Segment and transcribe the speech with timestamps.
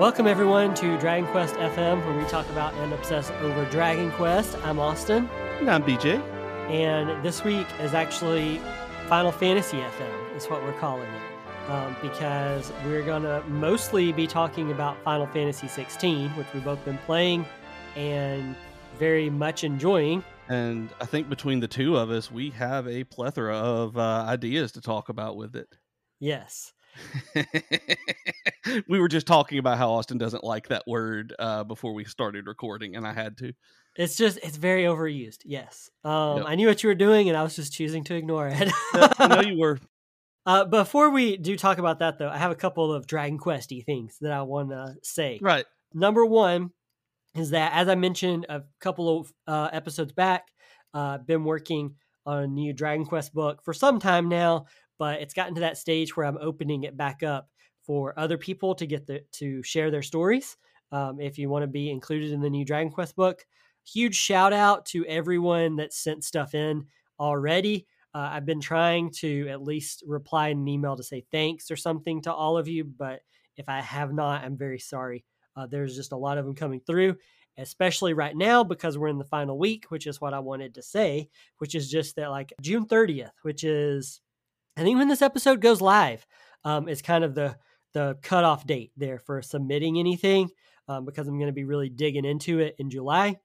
[0.00, 4.56] Welcome, everyone, to Dragon Quest FM, where we talk about and obsess over Dragon Quest.
[4.64, 5.28] I'm Austin.
[5.58, 6.18] And I'm BJ.
[6.70, 8.62] And this week is actually
[9.08, 11.70] Final Fantasy FM, is what we're calling it.
[11.70, 16.82] Um, because we're going to mostly be talking about Final Fantasy 16, which we've both
[16.86, 17.44] been playing
[17.94, 18.56] and
[18.98, 20.24] very much enjoying.
[20.48, 24.72] And I think between the two of us, we have a plethora of uh, ideas
[24.72, 25.76] to talk about with it.
[26.20, 26.72] Yes.
[28.88, 32.46] we were just talking about how Austin doesn't like that word uh, before we started
[32.46, 33.52] recording, and I had to.
[33.96, 35.38] It's just it's very overused.
[35.44, 36.46] Yes, um, Yep.
[36.46, 38.72] I knew what you were doing, and I was just choosing to ignore it.
[38.94, 39.78] I know you were.
[40.46, 43.84] Uh, before we do talk about that, though, I have a couple of Dragon Questy
[43.84, 45.38] things that I want to say.
[45.42, 45.66] Right.
[45.92, 46.70] Number one
[47.34, 50.48] is that, as I mentioned a couple of uh, episodes back,
[50.94, 54.66] uh, I've been working on a new Dragon Quest book for some time now,
[55.00, 57.48] but it's gotten to that stage where I'm opening it back up
[57.82, 60.58] for other people to get the to share their stories.
[60.92, 63.42] Um, if you want to be included in the new Dragon Quest book,
[63.82, 66.84] huge shout out to everyone that sent stuff in
[67.18, 67.86] already.
[68.14, 71.76] Uh, I've been trying to at least reply in an email to say thanks or
[71.76, 73.20] something to all of you, but
[73.56, 75.24] if I have not, I'm very sorry.
[75.56, 77.16] Uh, there's just a lot of them coming through,
[77.56, 80.82] especially right now because we're in the final week, which is what I wanted to
[80.82, 84.20] say, which is just that like June 30th, which is
[84.76, 86.26] I think when this episode goes live,
[86.64, 87.56] um, is kind of the
[87.92, 90.48] the cutoff date there for submitting anything
[90.88, 93.36] um, because I'm going to be really digging into it in July.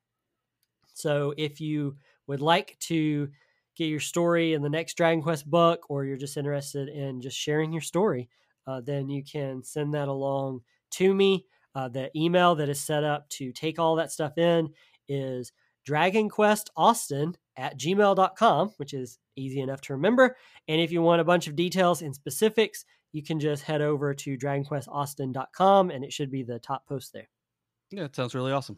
[0.93, 1.97] So if you
[2.27, 3.29] would like to
[3.75, 7.37] get your story in the next Dragon Quest book, or you're just interested in just
[7.37, 8.29] sharing your story,
[8.67, 10.61] uh, then you can send that along
[10.91, 11.45] to me.
[11.73, 14.69] Uh, the email that is set up to take all that stuff in
[15.09, 15.51] is
[15.87, 20.35] dragonquestaustin at gmail.com, which is easy enough to remember.
[20.67, 24.13] And if you want a bunch of details and specifics, you can just head over
[24.13, 27.29] to dragonquestaustin.com and it should be the top post there.
[27.91, 28.77] Yeah, it sounds really awesome.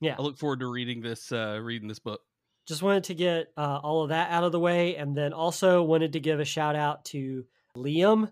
[0.00, 0.16] Yeah.
[0.18, 1.30] I look forward to reading this.
[1.32, 2.20] Uh, reading this book.
[2.66, 5.82] just wanted to get uh, all of that out of the way and then also
[5.82, 7.44] wanted to give a shout out to
[7.76, 8.30] liam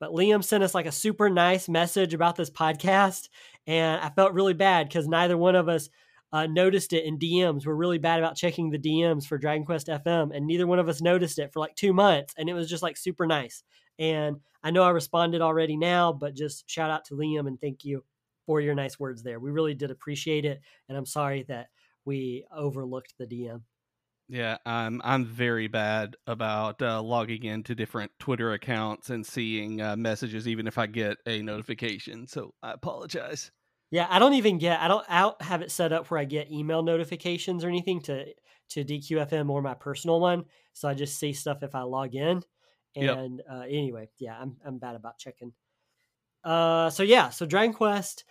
[0.00, 3.28] but liam sent us like a super nice message about this podcast
[3.66, 5.88] and i felt really bad because neither one of us
[6.32, 9.88] uh, noticed it in dms we're really bad about checking the dms for dragon quest
[9.88, 12.68] fm and neither one of us noticed it for like two months and it was
[12.68, 13.62] just like super nice
[13.98, 17.84] and i know i responded already now but just shout out to liam and thank
[17.84, 18.04] you
[18.46, 21.68] for your nice words there we really did appreciate it and i'm sorry that
[22.04, 23.62] we overlooked the dm
[24.28, 29.96] Yeah, I'm I'm very bad about uh, logging into different Twitter accounts and seeing uh,
[29.96, 32.26] messages, even if I get a notification.
[32.28, 33.50] So I apologize.
[33.90, 34.80] Yeah, I don't even get.
[34.80, 35.04] I don't.
[35.42, 38.26] Have it set up where I get email notifications or anything to
[38.70, 40.44] to DQFM or my personal one.
[40.72, 42.42] So I just see stuff if I log in.
[42.94, 43.16] Yep.
[43.18, 45.52] And uh, anyway, yeah, I'm I'm bad about checking.
[46.44, 48.24] Uh, so yeah, so Dragon Quest.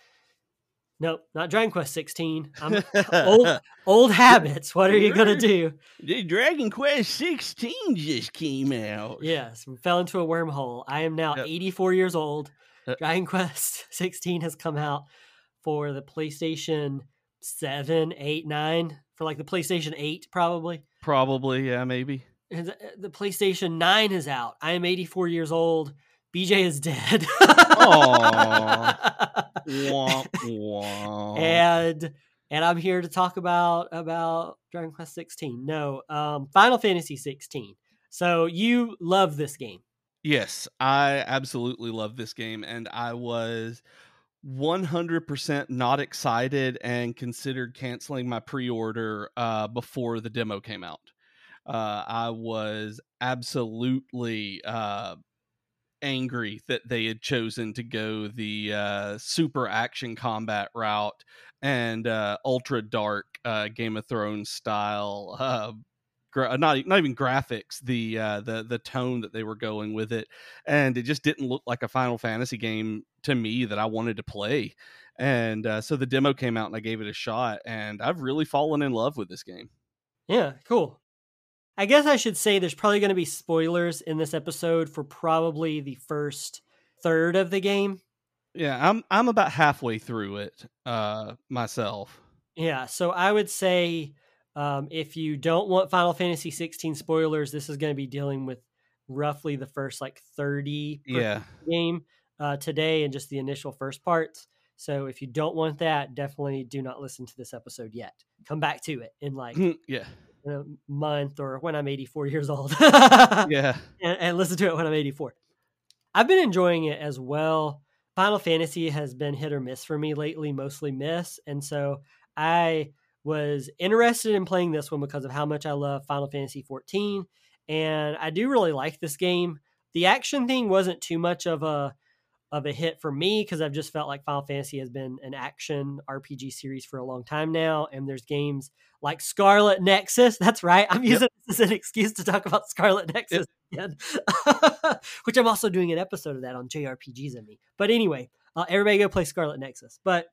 [1.02, 2.52] Nope, not Dragon Quest 16.
[2.60, 2.82] I'm
[3.12, 4.74] old old habits.
[4.74, 5.72] What are you gonna do?
[6.02, 9.18] The Dragon Quest 16 just came out.
[9.22, 10.84] Yes, we fell into a wormhole.
[10.86, 11.46] I am now Yep.
[11.46, 12.50] 84 years old.
[12.86, 15.04] Uh, Dragon Quest 16 has come out
[15.62, 17.00] for the PlayStation
[17.42, 20.82] 7, 8, 9, for like the PlayStation 8, probably.
[21.02, 22.24] Probably, yeah, maybe.
[22.50, 24.56] And The the PlayStation 9 is out.
[24.60, 25.92] I am 84 years old.
[26.34, 27.26] BJ is dead.
[29.90, 31.34] Wah, wah.
[31.36, 32.12] and
[32.50, 35.64] and I'm here to talk about about Dragon Quest 16.
[35.64, 37.74] No, um, Final Fantasy 16.
[38.10, 39.80] So you love this game.
[40.22, 43.82] Yes, I absolutely love this game, and I was
[44.42, 51.00] 100% not excited and considered canceling my pre-order uh, before the demo came out.
[51.66, 55.16] Uh, I was absolutely uh,
[56.02, 61.24] angry that they had chosen to go the uh, super action combat route
[61.62, 65.76] and uh, ultra dark uh, Game of Thrones style.
[66.32, 70.12] Gra- not not even graphics, the uh, the the tone that they were going with
[70.12, 70.28] it,
[70.64, 74.16] and it just didn't look like a Final Fantasy game to me that I wanted
[74.18, 74.74] to play.
[75.18, 78.20] And uh, so the demo came out, and I gave it a shot, and I've
[78.20, 79.68] really fallen in love with this game.
[80.28, 81.00] Yeah, cool.
[81.76, 85.04] I guess I should say there's probably going to be spoilers in this episode for
[85.04, 86.62] probably the first
[87.02, 88.00] third of the game.
[88.54, 92.20] Yeah, I'm I'm about halfway through it uh myself.
[92.56, 94.14] Yeah, so I would say
[94.56, 98.44] um, if you don't want Final Fantasy 16 spoilers, this is going to be dealing
[98.46, 98.58] with
[99.08, 101.42] roughly the first like 30 Yeah.
[101.70, 102.04] game
[102.40, 104.48] uh, today and just the initial first parts.
[104.76, 108.14] So if you don't want that, definitely do not listen to this episode yet.
[108.48, 109.56] Come back to it in like
[109.88, 110.04] yeah.
[110.44, 112.74] in a month or when I'm 84 years old.
[112.80, 113.76] Yeah.
[114.02, 115.34] and, and listen to it when I'm 84.
[116.14, 117.82] I've been enjoying it as well.
[118.16, 121.38] Final Fantasy has been hit or miss for me lately, mostly miss.
[121.46, 122.00] And so
[122.36, 122.92] I
[123.22, 127.26] was interested in playing this one because of how much I love Final Fantasy 14.
[127.68, 129.60] And I do really like this game.
[129.92, 131.94] The action thing wasn't too much of a
[132.52, 135.34] of a hit for me because I've just felt like Final Fantasy has been an
[135.34, 137.86] action RPG series for a long time now.
[137.92, 138.70] And there's games
[139.02, 140.36] like Scarlet Nexus.
[140.40, 140.86] That's right.
[140.90, 141.10] I'm Yep.
[141.10, 143.96] using this as an excuse to talk about Scarlet Nexus again,
[145.24, 147.60] which I'm also doing an episode of that on JRPGs and me.
[147.78, 150.00] But anyway, uh, everybody go play Scarlet Nexus.
[150.04, 150.26] But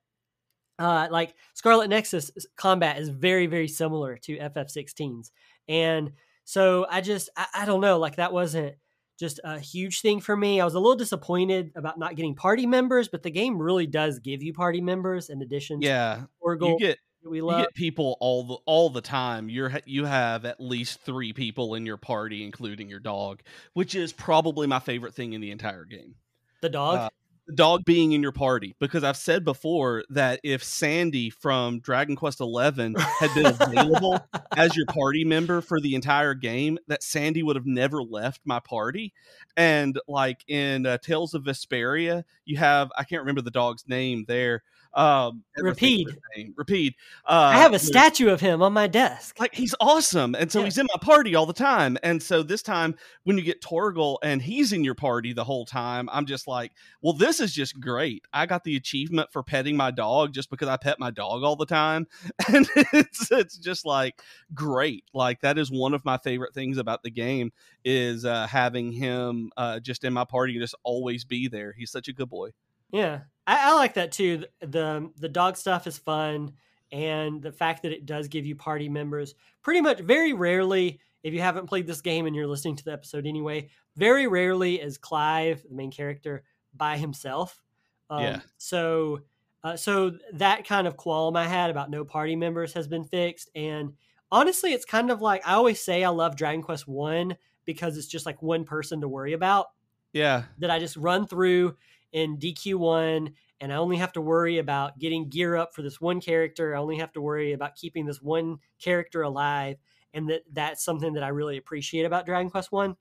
[0.80, 5.32] uh, like Scarlet Nexus combat is very, very similar to FF16's.
[5.68, 6.14] And
[6.46, 8.76] so I just, I, I don't know, like that wasn't
[9.18, 10.62] just a huge thing for me.
[10.62, 14.20] I was a little disappointed about not getting party members, but the game really does
[14.20, 16.22] give you party members in addition Yeah.
[16.22, 19.50] to Torgal You get we you get people all the all the time.
[19.50, 23.42] You're you have at least 3 people in your party including your dog,
[23.74, 26.16] which is probably my favorite thing in the entire game.
[26.62, 26.98] the dog.
[26.98, 27.10] uh,
[27.48, 32.16] the dog being in your party because I've said before that if Sandy from Dragon
[32.16, 34.20] Quest XI had been available
[34.58, 38.60] as your party member for the entire game, that Sandy would have never left my
[38.60, 39.14] party.
[39.56, 44.26] And like in uh, Tales of Vesperia, you have I can't remember the dog's name
[44.28, 44.64] there.
[44.94, 46.54] Um, never think of his name.
[46.58, 46.96] Repede.
[47.24, 49.40] Uh, I have a statue of him on my desk.
[49.40, 50.66] like he's awesome and so Yeah.
[50.66, 54.18] he's in my party all the time and so this time when you get torgal
[54.24, 56.72] and he's in your party the whole time i'm just like
[57.04, 58.26] well this is just great.
[58.34, 61.56] I got the achievement for petting my dog just because i pet my dog all
[61.56, 62.08] the time.
[62.48, 64.22] And it's it's just like
[64.54, 65.04] great.
[65.14, 67.52] Like that is one of my favorite things about the game
[67.84, 71.74] is uh having him uh just in my party just always be there.
[71.78, 72.52] He's such a good boy.
[72.92, 74.46] Yeah, I, I like that too.
[74.62, 76.54] The, the the dog stuff is fun,
[76.92, 79.36] and the fact that it does give you party members.
[79.62, 82.94] Pretty much, very rarely, if you haven't played this game and you're listening to the
[82.94, 86.44] episode anyway, very rarely is Clive, the main character,
[86.78, 87.64] by himself.
[88.10, 88.42] Um, Yeah.
[88.58, 89.22] So,
[89.64, 93.50] uh, so that kind of qualm I had about no party members has been fixed,
[93.56, 93.98] and
[94.32, 98.08] honestly, it's kind of like I always say I love Dragon Quest One because it's
[98.08, 99.68] just like one person to worry about
[100.14, 101.78] yeah that I just run through
[102.12, 106.22] in DQ1 and I only have to worry about getting gear up for this one
[106.22, 106.76] character.
[106.76, 109.78] I only have to worry about keeping this one character alive
[110.14, 112.96] and that that's something that I really appreciate about Dragon Quest 1.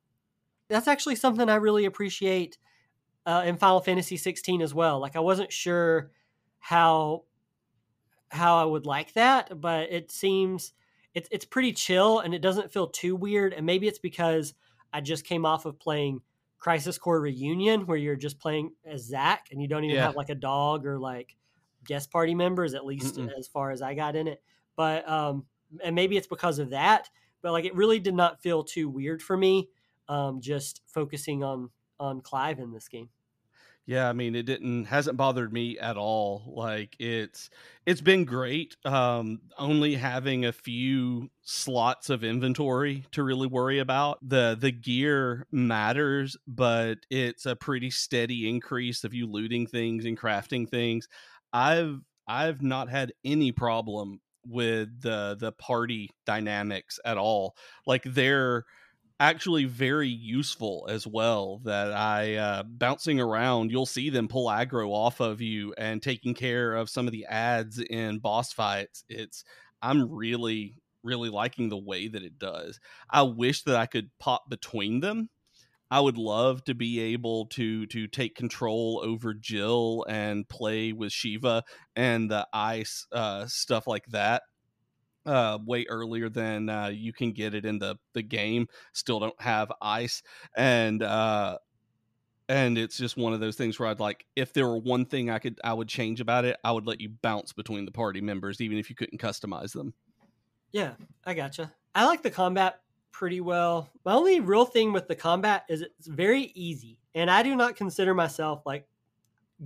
[0.69, 2.58] That's actually something I really appreciate
[3.26, 5.00] uh, in Final Fantasy 16 as well.
[5.00, 6.12] Like I wasn't sure
[6.61, 7.25] how
[8.31, 10.73] how I would like that, but it seems
[11.14, 14.55] it's it's pretty chill and it doesn't feel too weird and maybe it's because
[14.93, 16.20] I just came off of playing
[16.58, 20.02] Crisis Core Reunion, where you're just playing as Zack and you don't even Yeah.
[20.02, 21.37] have like a dog or like
[21.84, 23.31] guest party members, at least Mm-mm.
[23.38, 24.43] as far as I got in it.
[24.75, 25.46] But um,
[25.82, 27.11] and maybe it's because of that,
[27.43, 29.69] but like it really did not feel too weird for me.
[30.08, 33.10] Um, just focusing on on Clive in this game.
[33.88, 36.43] Yeah, I mean it didn't hasn't bothered me at all.
[36.56, 37.48] Like it's
[37.86, 38.76] it's been great.
[38.84, 44.19] Um only having a few slots of inventory to really worry about.
[44.28, 50.19] The the gear matters, but it's a pretty steady increase of you looting things and
[50.19, 51.06] crafting things.
[51.52, 57.56] I've I've not had any problem with the the party dynamics at all.
[57.86, 58.64] Like they're
[59.19, 64.91] actually very useful as well that i uh bouncing around you'll see them pull aggro
[64.91, 69.05] off of you and taking care of some of the ads in boss fights.
[69.08, 69.44] It's
[69.81, 72.81] i'm really really liking the way that it does.
[73.08, 75.31] I wish that i could pop between them.
[75.91, 81.13] I would love to be able to to take control over jill and play with
[81.13, 84.43] shiva and the ice uh stuff like that
[85.26, 89.40] uh way earlier than uh you can get it in the the game still don't
[89.40, 90.22] have ice
[90.56, 91.58] and uh
[92.48, 95.30] and it's just one of those things where I'd like if there were one thing
[95.30, 98.20] I could I would change about it, I would let you bounce between the party
[98.20, 99.94] members even if you couldn't customize them.
[100.72, 100.92] Yeah,
[101.24, 101.72] I gotcha.
[101.94, 102.80] I like the combat
[103.10, 103.88] pretty well.
[104.04, 107.76] My only real thing with the combat is it's very easy, and I do not
[107.76, 108.86] consider myself like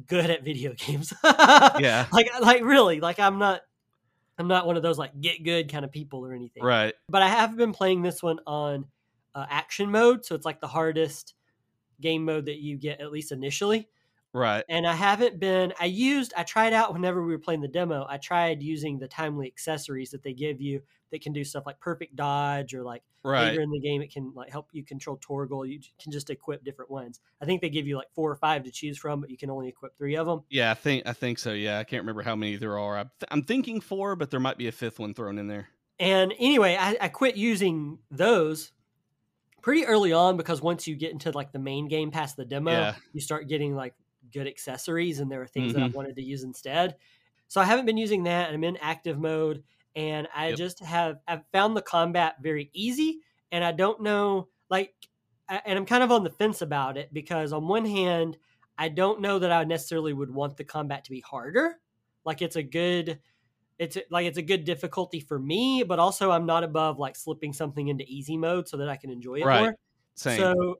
[0.06, 1.12] good at video games.
[1.24, 2.06] Yeah.
[2.12, 3.62] like like really, like I'm not
[4.40, 6.62] I'm not one of those like get good kind of people or anything.
[6.62, 6.94] Right.
[7.08, 8.86] But I have been playing this one on
[9.34, 11.34] uh, action mode, so it's like the hardest
[12.00, 13.88] game mode that you get at least initially.
[14.32, 14.64] Right.
[14.68, 15.72] And I haven't been.
[15.80, 16.32] I used.
[16.36, 18.06] I tried out whenever we were playing the demo.
[18.08, 21.80] I tried using the timely accessories that they give you that can do stuff like
[21.80, 23.48] perfect dodge or like Right.
[23.48, 25.68] later in the game it can like help you control Torgal.
[25.68, 27.20] You can just equip different ones.
[27.42, 29.50] I think they give you like four or five to choose from, but you can
[29.50, 30.42] only equip three of them.
[30.48, 31.52] Yeah, I think I think so.
[31.52, 32.96] Yeah, I can't remember how many there are.
[32.96, 35.68] I'm, th- I'm thinking four, but there might be a fifth one thrown in there.
[35.98, 38.72] And anyway, I, I quit using those
[39.60, 42.70] pretty early on because once you get into like the main game past the demo,
[42.70, 42.94] Yeah.
[43.12, 43.92] you start getting like
[44.32, 45.94] good accessories and there are things that I Mhm.
[45.94, 46.96] wanted to use instead.
[47.48, 50.60] So I haven't been using that and I'm in active mode and I Yep.
[50.60, 53.20] just have I've found the combat very easy
[53.50, 54.94] and I don't know like
[55.48, 58.38] and I'm kind of on the fence about it because on one hand
[58.78, 61.80] I don't know that I necessarily would want the combat to be harder.
[62.24, 63.20] Like it's a good
[63.78, 67.52] it's like it's a good difficulty for me, but also I'm not above like slipping
[67.52, 69.50] something into easy mode so that I can enjoy it Right.
[69.50, 69.76] more.
[70.14, 70.54] Same.
[70.54, 70.78] So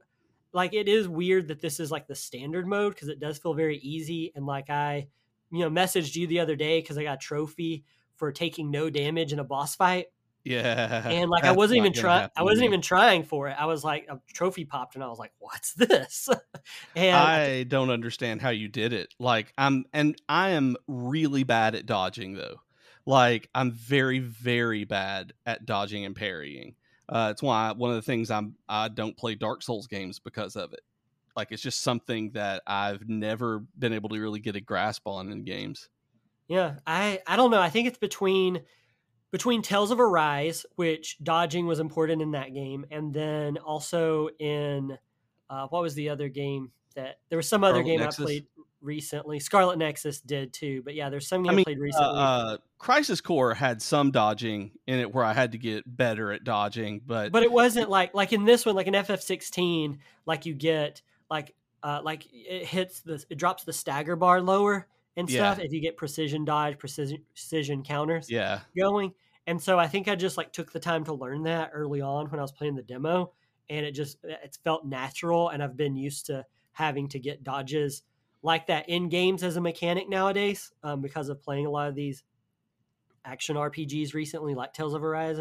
[0.53, 3.55] like it is weird that this is like the standard mode because it does feel
[3.55, 5.09] very easy and like I
[5.51, 7.85] you know messaged you the other day because I got a trophy
[8.17, 10.07] for taking no damage in a boss fight
[10.45, 11.09] yeah.
[11.09, 13.57] and like I wasn't even trying I wasn't even trying for it.
[13.59, 16.29] I was like a trophy popped and I was like what's this?
[16.97, 19.15] and I don't understand how you did it.
[19.19, 22.57] Like I'm and I am really bad at dodging though.
[23.05, 26.75] Like I'm very very bad at dodging and parrying.
[27.11, 30.55] Uh, it's why one of the things I'm I don't play Dark Souls games because
[30.55, 30.81] of it.
[31.37, 35.31] Like it's just something that I've never been able to really get a grasp on
[35.33, 35.89] in games.
[36.47, 37.61] Yeah, I I don't know.
[37.61, 38.63] I think it's between
[39.33, 44.97] between Tales of Arise, which dodging was important in that game, and then also in
[45.49, 48.21] uh, what was the other game that there was some other Scarlet game Nexus?
[48.21, 48.47] I played
[48.81, 49.41] recently.
[49.41, 52.21] Scarlet Nexus did too, but yeah, there's some game I mean, played Uh, recently.
[52.21, 56.45] uh, Crisis Core had some dodging in it where I had to get better at
[56.45, 60.55] dodging, but, but it wasn't like like in this one, like in FF16, like you
[60.55, 65.55] get like uh like it hits the it drops the stagger bar lower and Yeah.
[65.55, 68.31] stuff if you get precision dodge, precision precision counters.
[68.31, 69.13] yeah, going.
[69.47, 72.31] And so I think I just like took the time to learn that early on
[72.31, 73.33] when I was playing the demo
[73.69, 78.03] and it just it's felt natural and I've been used to having to get dodges
[78.43, 81.95] like that in games as a mechanic nowadays um, because of playing a lot of
[81.95, 82.25] these
[83.25, 85.39] action RPGs recently like Tales of Arise,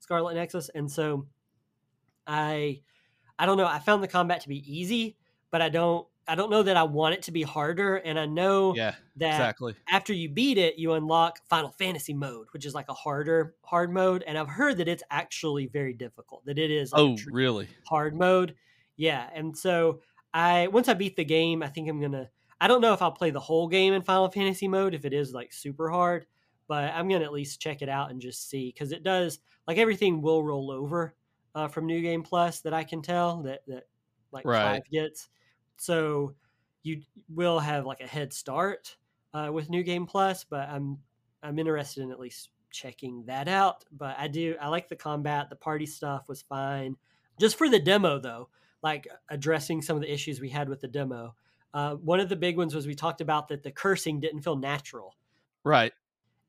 [0.00, 1.26] Scarlet Nexus and so
[2.26, 2.80] I
[3.38, 5.16] I don't know, I found the combat to be easy,
[5.50, 8.26] but I don't I don't know that I want it to be harder and I
[8.26, 9.74] know yeah, that exactly.
[9.88, 13.92] after you beat it, you unlock Final Fantasy mode, which is like a harder hard
[13.92, 14.22] mode.
[14.26, 16.44] And I've heard that it's actually very difficult.
[16.46, 17.68] That it is like Oh, really?
[17.88, 18.54] hard mode.
[18.96, 20.02] Yeah, and so
[20.32, 22.28] I once I beat the game, I think I'm gonna.
[22.60, 25.12] I don't know if I'll play the whole game in Final Fantasy mode if it
[25.12, 26.26] is like super hard,
[26.68, 29.78] but I'm gonna at least check it out and just see because it does like
[29.78, 31.14] everything will roll over
[31.54, 33.84] uh, from New Game Plus that I can tell that that
[34.32, 34.60] like Right.
[34.60, 35.28] Clive gets.
[35.76, 36.34] So
[36.82, 38.96] you will have like a head start
[39.34, 40.98] uh, with New Game Plus, but I'm
[41.42, 43.84] I'm interested in at least checking that out.
[43.92, 46.96] But I do I like the combat, the party stuff was fine.
[47.38, 48.48] Just for the demo though,
[48.82, 51.34] like addressing some of the issues we had with the demo.
[51.72, 54.56] Uh, one of the big ones was we talked about that the cursing didn't feel
[54.56, 55.14] natural.
[55.64, 55.92] Right.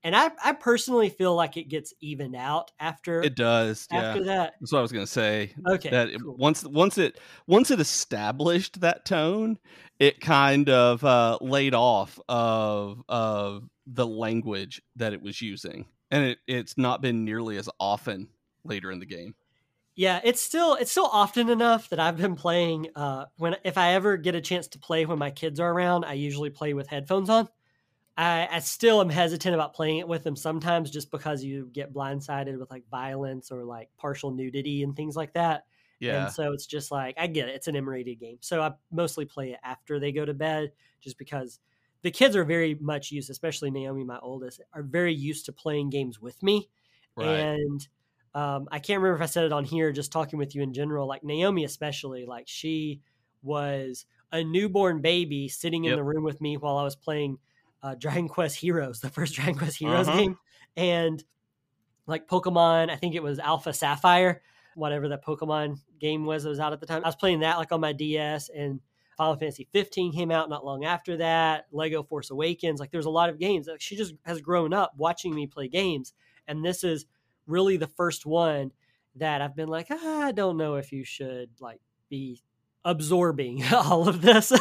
[0.04, 3.88] And I, I personally feel like it gets evened out after It does.
[3.92, 4.18] Yeah.
[4.20, 4.54] that.
[4.60, 5.54] That's what I was gonna say.
[5.68, 5.90] Okay.
[5.92, 6.36] that it- cool.
[6.38, 9.60] once once it once it established that tone,
[10.00, 16.24] it kind of uh, laid off of of the language that it was using, and
[16.26, 18.28] it, it's not been nearly as often
[18.64, 19.36] later in the game.
[20.02, 22.88] Yeah, it's still it's still often enough that I've been playing.
[22.96, 26.06] Uh, when if I ever get a chance to play when my kids are around,
[26.06, 27.48] I usually play with headphones on.
[28.18, 31.94] I, I still am hesitant about playing it with them sometimes, just because you get
[31.94, 35.66] blindsided with like violence or like partial nudity and things like that.
[36.00, 37.54] Yeah, And so it's just like I get it.
[37.54, 41.20] It's an M-rated game, so I mostly play it after they go to bed, just
[41.20, 41.60] because
[42.02, 45.92] the kids are very much used, especially Naomi, my oldest, are very used to playing
[45.92, 46.72] games with me.
[47.16, 47.28] right.
[47.28, 47.88] And
[48.34, 50.74] um, I can't remember if I said it on here, just talking with you in
[50.74, 51.08] general.
[51.08, 53.02] Like Naomi, especially, like she
[53.44, 55.98] was a newborn baby sitting in Yep.
[55.98, 57.38] the room with me while I was playing
[57.84, 60.18] uh, Dragon Quest Heroes, the first Dragon Quest Heroes Uh-huh.
[60.18, 60.38] game,
[60.78, 61.24] and
[62.08, 62.90] like Pokemon.
[62.90, 64.42] I think it was Alpha Sapphire,
[64.76, 67.04] whatever that Pokemon game was that was out at the time.
[67.04, 68.80] I was playing that like on my DS, and
[69.18, 71.66] Final Fantasy 15 came out not long after that.
[71.72, 73.68] Lego Force Awakens, like there's a lot of games.
[73.68, 76.14] Like she just has grown up watching me play games,
[76.48, 77.06] and this is
[77.52, 78.72] really the first one
[79.18, 82.42] that I've been like, ah, I don't know if you should like be
[82.86, 84.52] absorbing all of this.
[84.52, 84.58] in-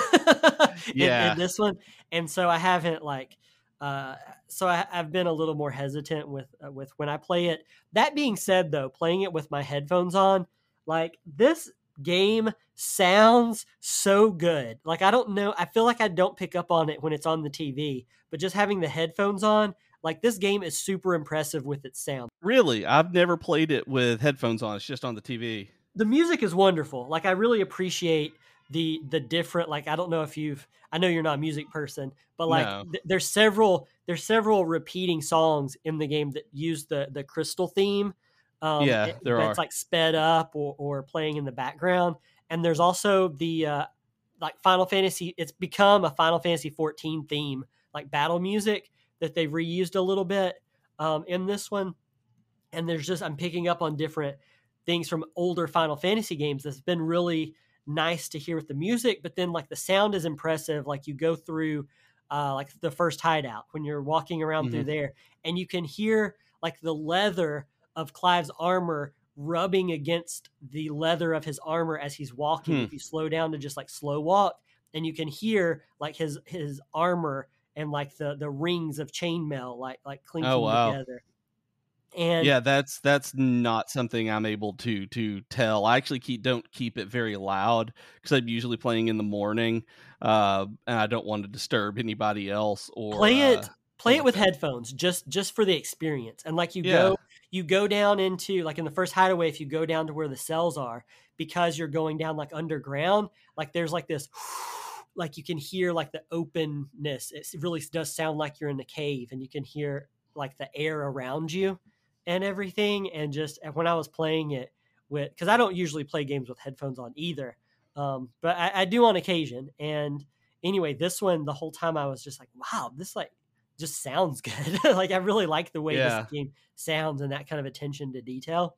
[0.89, 1.35] in, Yeah.
[1.35, 1.79] this one,
[2.13, 3.37] and so I haven't like
[3.81, 4.17] uh,
[4.49, 7.65] so I, have been a little more hesitant with uh, with when I play it.
[7.95, 10.47] That being said, though, playing it with my headphones on,
[10.87, 11.71] like this
[12.03, 14.79] game sounds so good.
[14.85, 17.27] Like I don't know, I feel like I don't pick up on it when it's
[17.27, 21.65] on the TV, but just having the headphones on, like this game is super impressive
[21.65, 22.31] with its sound.
[22.43, 24.77] Really, I've never played it with headphones on.
[24.77, 25.69] It's just on the TV.
[25.95, 27.09] The music is wonderful.
[27.09, 28.35] Like I really appreciate
[28.71, 31.71] the the different like I don't know if you've I know you're not a music
[31.71, 32.85] person, but like no.
[32.91, 37.69] th- there's several there's several repeating songs in the game that use the the crystal
[37.69, 38.15] theme.
[38.63, 39.51] Um, yeah, it, there are.
[39.51, 42.17] It's like sped up or, or playing in the background,
[42.51, 43.85] and there's also the uh,
[44.41, 45.35] like Final Fantasy.
[45.37, 47.65] It's become a Final Fantasy 14 theme,
[47.95, 48.91] like battle music
[49.21, 50.57] that they've reused a little bit
[50.99, 51.95] um, in this one.
[52.73, 54.37] And there's just I'm picking up on different
[54.87, 57.55] things from older Final Fantasy games that's been really
[57.87, 60.87] nice to hear with the music, but then like the sound is impressive.
[60.87, 61.87] Like you go through
[62.31, 64.75] uh, like the first hideout when you're walking around mm-hmm.
[64.75, 65.13] through there,
[65.45, 71.45] and you can hear like the leather of Clive's armor rubbing against the leather of
[71.45, 72.77] his armor as he's walking.
[72.77, 72.85] Hmm.
[72.85, 74.61] If you slow down to just like slow walk,
[74.95, 77.49] and you can hear like his his armor
[77.81, 80.93] and like the the rings of chainmail like like clinking oh, wow.
[80.93, 81.23] together.
[82.17, 85.85] And yeah, that's that's not something I'm able to to tell.
[85.85, 89.85] I actually keep don't keep it very loud because I'm usually playing in the morning,
[90.21, 92.91] uh, and I don't want to disturb anybody else.
[92.95, 96.43] Or play it uh, play it with headphones just just for the experience.
[96.45, 96.93] And like you yeah.
[96.95, 97.17] go
[97.53, 100.29] you go down into like in the first hideaway, if you go down to where
[100.29, 101.05] the cells are,
[101.37, 104.29] because you're going down like underground, like there's like this
[105.15, 107.33] like you can hear like the openness.
[107.33, 110.69] It really does sound like you're in the cave, and you can hear like the
[110.75, 111.79] air around you
[112.27, 113.11] and everything.
[113.13, 114.73] And just when I was playing it
[115.09, 117.57] with, because I don't usually play games with headphones on either,
[117.97, 119.71] um, but I, I do on occasion.
[119.79, 120.25] And
[120.63, 123.33] anyway, this one, the whole time I was just like, wow, this like
[123.79, 124.81] just sounds good.
[124.85, 126.23] like I really like the way yeah.
[126.23, 128.77] this game sounds and that kind of attention to detail.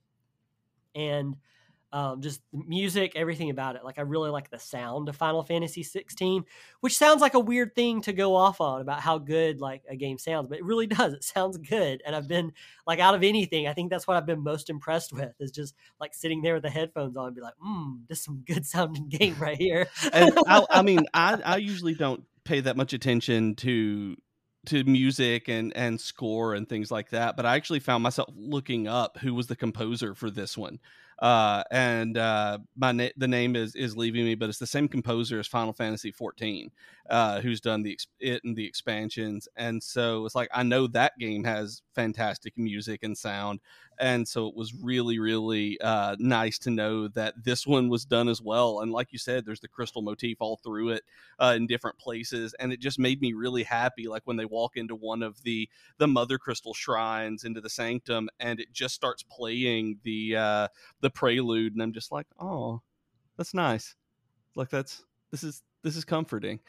[0.95, 1.37] And
[1.93, 3.85] um, just the music, everything about it.
[3.85, 6.45] Like I really like the sound of Final Fantasy 16,
[6.81, 9.97] which sounds like a weird thing to go off on about how good like a
[9.97, 11.13] game sounds, but it really does.
[11.13, 12.53] It sounds good, and I've been
[12.87, 15.75] like out of anything, I think that's what I've been most impressed with is just
[16.01, 18.67] like sitting there with the headphones on and be like, "Hmm, this is some good
[18.67, 22.93] sounding game right here." and I, I mean, I I usually don't pay that much
[22.93, 24.17] attention to
[24.67, 28.87] to music and and score and things like that but i actually found myself looking
[28.87, 30.79] up who was the composer for this one
[31.23, 34.89] uh, and uh, my na- the name is is leaving me, but it's the same
[34.89, 36.71] composer as Final Fantasy 14,
[37.09, 41.17] uh, who's done the it and the expansions, and so it's like I know that
[41.21, 43.61] game has fantastic music and sound,
[43.99, 48.29] and so it was really really uh, nice to know that this one was done
[48.29, 48.81] as well.
[48.81, 51.03] And like you said, there's the crystal motif all through it
[51.39, 54.09] uh, in different places, and it just made me really happy.
[54.09, 58.29] Like when they walk into one of the the mother crystal shrines into the sanctum,
[58.41, 60.69] and it just starts playing the uh,
[61.01, 62.83] the prelude, and I'm just like, oh,
[63.37, 63.95] that's nice.
[64.55, 66.61] Like that's this is this is comforting,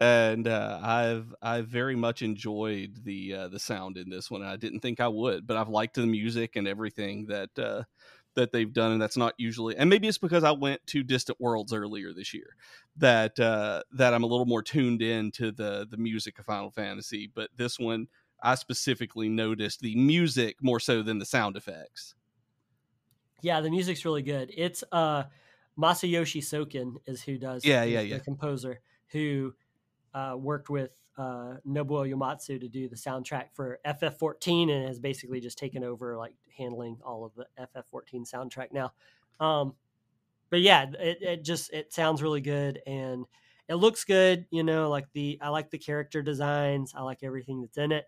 [0.00, 4.42] and uh, I've I've very much enjoyed the uh, the sound in this one.
[4.42, 7.84] I didn't think I would, but I've liked the music and everything that uh,
[8.34, 9.76] that they've done, and that's not usually.
[9.76, 12.56] And maybe it's because I went to Distant Worlds earlier this year
[12.96, 16.70] that uh, that I'm a little more tuned in to the the music of Final
[16.70, 17.30] Fantasy.
[17.32, 18.08] But this one,
[18.42, 22.14] I specifically noticed the music more so than the sound effects.
[23.42, 24.52] Yeah, the music's really good.
[24.56, 25.24] It's uh
[25.78, 29.54] Masayoshi Soken is who does yeah yeah yeah the composer who
[30.14, 35.40] uh, worked with uh, Nobuo Uematsu to do the soundtrack for FF14 and has basically
[35.40, 38.92] just taken over like handling all of the FF14 soundtrack now.
[39.38, 39.74] Um,
[40.50, 43.26] but yeah, it, it just it sounds really good and
[43.68, 44.46] it looks good.
[44.50, 46.94] You know, like the I like the character designs.
[46.96, 48.04] I like everything that's in it.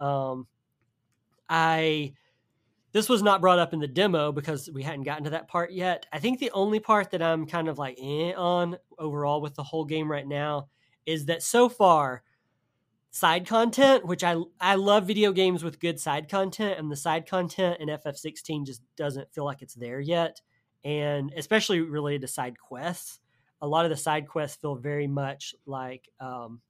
[0.00, 0.46] Um,
[1.48, 2.14] I
[2.98, 5.70] this was not brought up in the demo because we hadn't gotten to that part
[5.70, 6.04] yet.
[6.12, 9.62] I think the only part that I'm kind of like eh on overall with the
[9.62, 10.66] whole game right now
[11.06, 12.24] is that so far
[13.12, 17.28] side content, which I I love video games with good side content, and the side
[17.28, 20.40] content in FF16 just doesn't feel like it's there yet,
[20.82, 23.20] and especially related to side quests.
[23.62, 26.62] A lot of the side quests feel very much like um,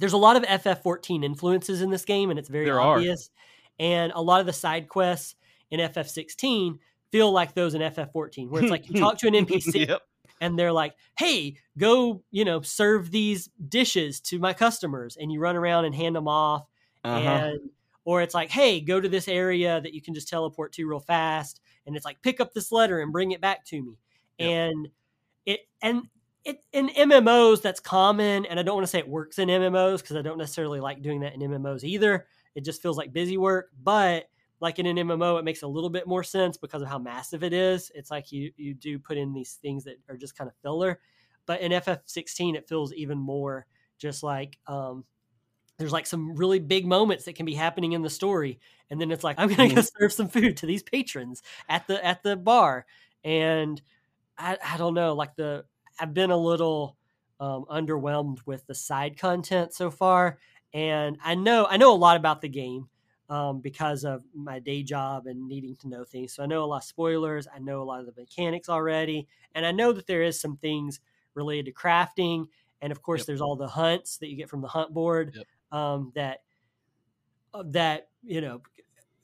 [0.00, 3.30] there's a lot of FF14 influences in this game, and it's very there obvious.
[3.30, 5.36] Are and a lot of the side quests
[5.74, 6.78] in FF16
[7.14, 10.02] feel like those in FF14, where it's like you talk to an NPC yep.
[10.40, 15.38] and they're like, "Hey, go, you know, serve these dishes to my customers," and you
[15.38, 16.66] run around and hand them off,
[17.04, 17.28] uh-huh.
[17.28, 17.60] and
[18.04, 20.98] or it's like, "Hey, go to this area that you can just teleport to real
[20.98, 23.96] fast," and it's like, "Pick up this letter and bring it back to me,"
[24.38, 24.50] yep.
[24.50, 24.88] and
[25.46, 26.08] it and
[26.44, 29.98] it in MMOs that's common, and I don't want to say it works in MMOs
[29.98, 32.26] because I don't necessarily like doing that in MMOs either.
[32.56, 34.24] It just feels like busy work, but
[34.64, 37.44] like in an MMO, it makes a little bit more sense because of how massive
[37.44, 37.92] it is.
[37.94, 41.00] It's like you you do put in these things that are just kind of filler,
[41.46, 43.66] but in FF16, it feels even more
[43.98, 45.04] just like um,
[45.78, 49.10] there's like some really big moments that can be happening in the story, and then
[49.10, 49.88] it's like I'm gonna go Mhm.
[49.98, 52.86] serve some food to these patrons at the at the bar,
[53.24, 53.80] and
[54.38, 55.64] I I don't know like the
[56.00, 56.96] I've been a little
[57.40, 60.38] um, underwhelmed with the side content so far,
[60.72, 62.88] and I know I know a lot about the game
[63.28, 66.34] um, because of my day job and needing to know things.
[66.34, 67.46] So I know a lot of spoilers.
[67.52, 70.56] I know a lot of the mechanics already, and I know that there is some
[70.56, 71.00] things
[71.34, 72.46] related to crafting,
[72.80, 73.26] and of course, Yep.
[73.26, 75.46] there's all the hunts that you get from the hunt board Yep.
[75.72, 76.40] um, that
[77.52, 78.62] uh, that you know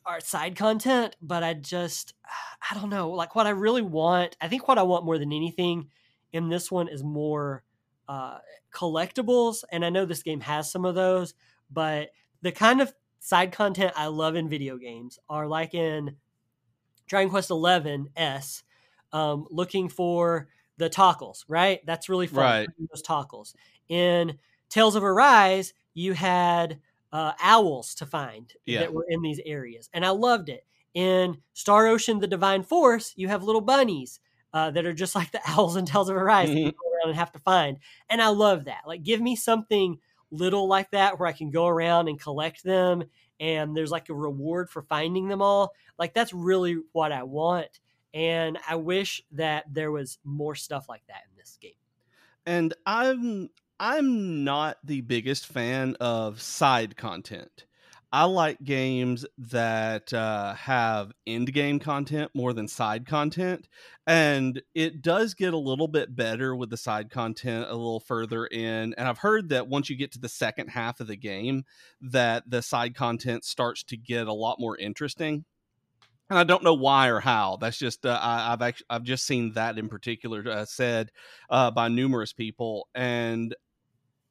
[0.06, 1.16] are side content.
[1.22, 2.14] But I just
[2.70, 4.36] I don't know, like what I really want.
[4.40, 5.90] I think what I want more than anything
[6.32, 7.64] in this one is more
[8.08, 8.40] uh,
[8.72, 11.34] collectibles, and I know this game has some of those,
[11.70, 12.10] but
[12.42, 16.16] the kind of side content I love in video games are like in
[17.06, 18.62] Dragon Quest Eleven S,
[19.12, 21.80] um, looking for the Tockles, right?
[21.84, 22.38] That's really fun.
[22.44, 22.68] Right.
[22.90, 23.54] Those Tockles.
[23.88, 26.80] In Tales of Arise, you had
[27.12, 28.80] uh, owls to find Yeah.
[28.80, 30.64] that were in these areas, and I loved it.
[30.94, 34.20] In Star Ocean: The Divine Force, you have little bunnies
[34.52, 37.10] uh, that are just like the owls in Tales of Arise that you go around
[37.10, 37.78] and have to find,
[38.08, 38.82] and I love that.
[38.86, 39.98] Like, give me something
[40.30, 43.04] little like that where I can go around and collect them,
[43.40, 45.74] and there's like a reward for finding them all.
[45.98, 47.80] Like, that's really what I want,
[48.14, 51.72] and I wish that there was more stuff like that in this game.
[52.46, 57.64] and I'm I'm not the biggest fan of side content.
[58.12, 63.68] I like games that uh, have end game content more than side content,
[64.04, 68.46] and it does get a little bit better with the side content a little further
[68.46, 68.94] in.
[68.94, 71.64] And I've heard that once you get to the second half of the game,
[72.00, 75.44] that the side content starts to get a lot more interesting.
[76.30, 77.58] And I don't know why or how.
[77.60, 81.12] That's just uh, I, I've actually I've just seen that in particular uh, said
[81.48, 83.54] uh, by numerous people, and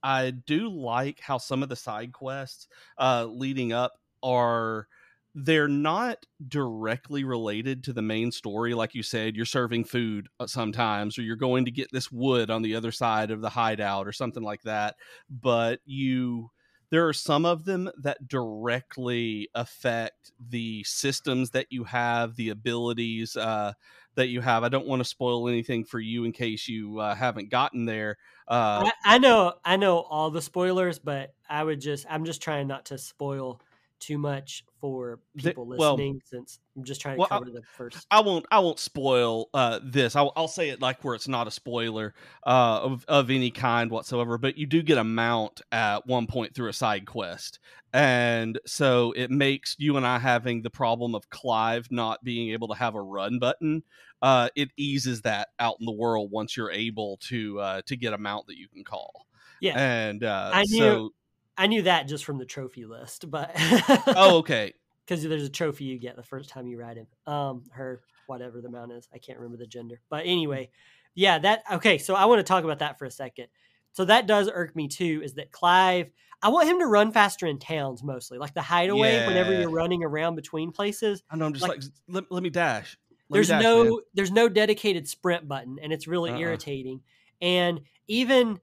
[0.04, 4.88] I do like how some of the side quests uh, leading up are
[5.36, 10.48] they're not directly related to the main story like you said you're serving food uh,
[10.48, 14.08] sometimes or you're going to get this wood on the other side of the hideout
[14.08, 14.96] or something like that
[15.30, 16.50] but you
[16.90, 23.36] there are some of them that directly affect the systems that you have the abilities
[23.38, 23.72] uh,
[24.16, 24.64] that you have.
[24.64, 28.18] I don't want to spoil anything for you in case you uh, haven't gotten there
[28.50, 32.42] uh, I, I know, I know all the spoilers, but I would just, I'm just
[32.42, 33.62] trying not to spoil
[34.00, 37.52] too much for The- people well- listening, since I'm just trying to Well, I- cover
[37.52, 38.06] the first.
[38.10, 38.46] I won't.
[38.52, 40.16] I won't spoil uh, this.
[40.16, 42.14] I'll, I'll say it like where it's not a spoiler
[42.46, 44.38] uh, of of any kind whatsoever.
[44.38, 47.60] But you do get a mount at one point through a side quest,
[47.94, 52.68] and so it makes you and I having the problem of Clive not being able
[52.70, 53.84] to have a run button.
[54.22, 58.14] Uh, it eases that out in the world once you're able to uh, to get
[58.14, 59.26] a mount that you can call.
[59.62, 59.74] Yeah.
[59.78, 61.10] and uh, I knew- so
[61.60, 63.52] I knew that just from the trophy list, but
[64.08, 64.74] oh okay,
[65.06, 67.08] because there's a trophy you get the first time you ride him.
[67.28, 70.70] Um, her whatever the mount is, I can't remember the gender, but anyway,
[71.16, 71.98] yeah, that okay.
[71.98, 73.48] So I want to talk about that for a second.
[73.92, 75.22] So that does irk me too.
[75.24, 76.10] Is that Clive?
[76.42, 79.28] I want him to run faster in towns mostly, like the hideaway.
[79.28, 81.46] Whenever you're running around between places, I know.
[81.48, 82.98] I'm just Like- like, let, let me dash.
[83.30, 83.94] Let me there's dash, no man.
[84.14, 86.40] there's no dedicated sprint button and it's really Uh-uh.
[86.40, 87.02] irritating
[87.42, 88.60] and even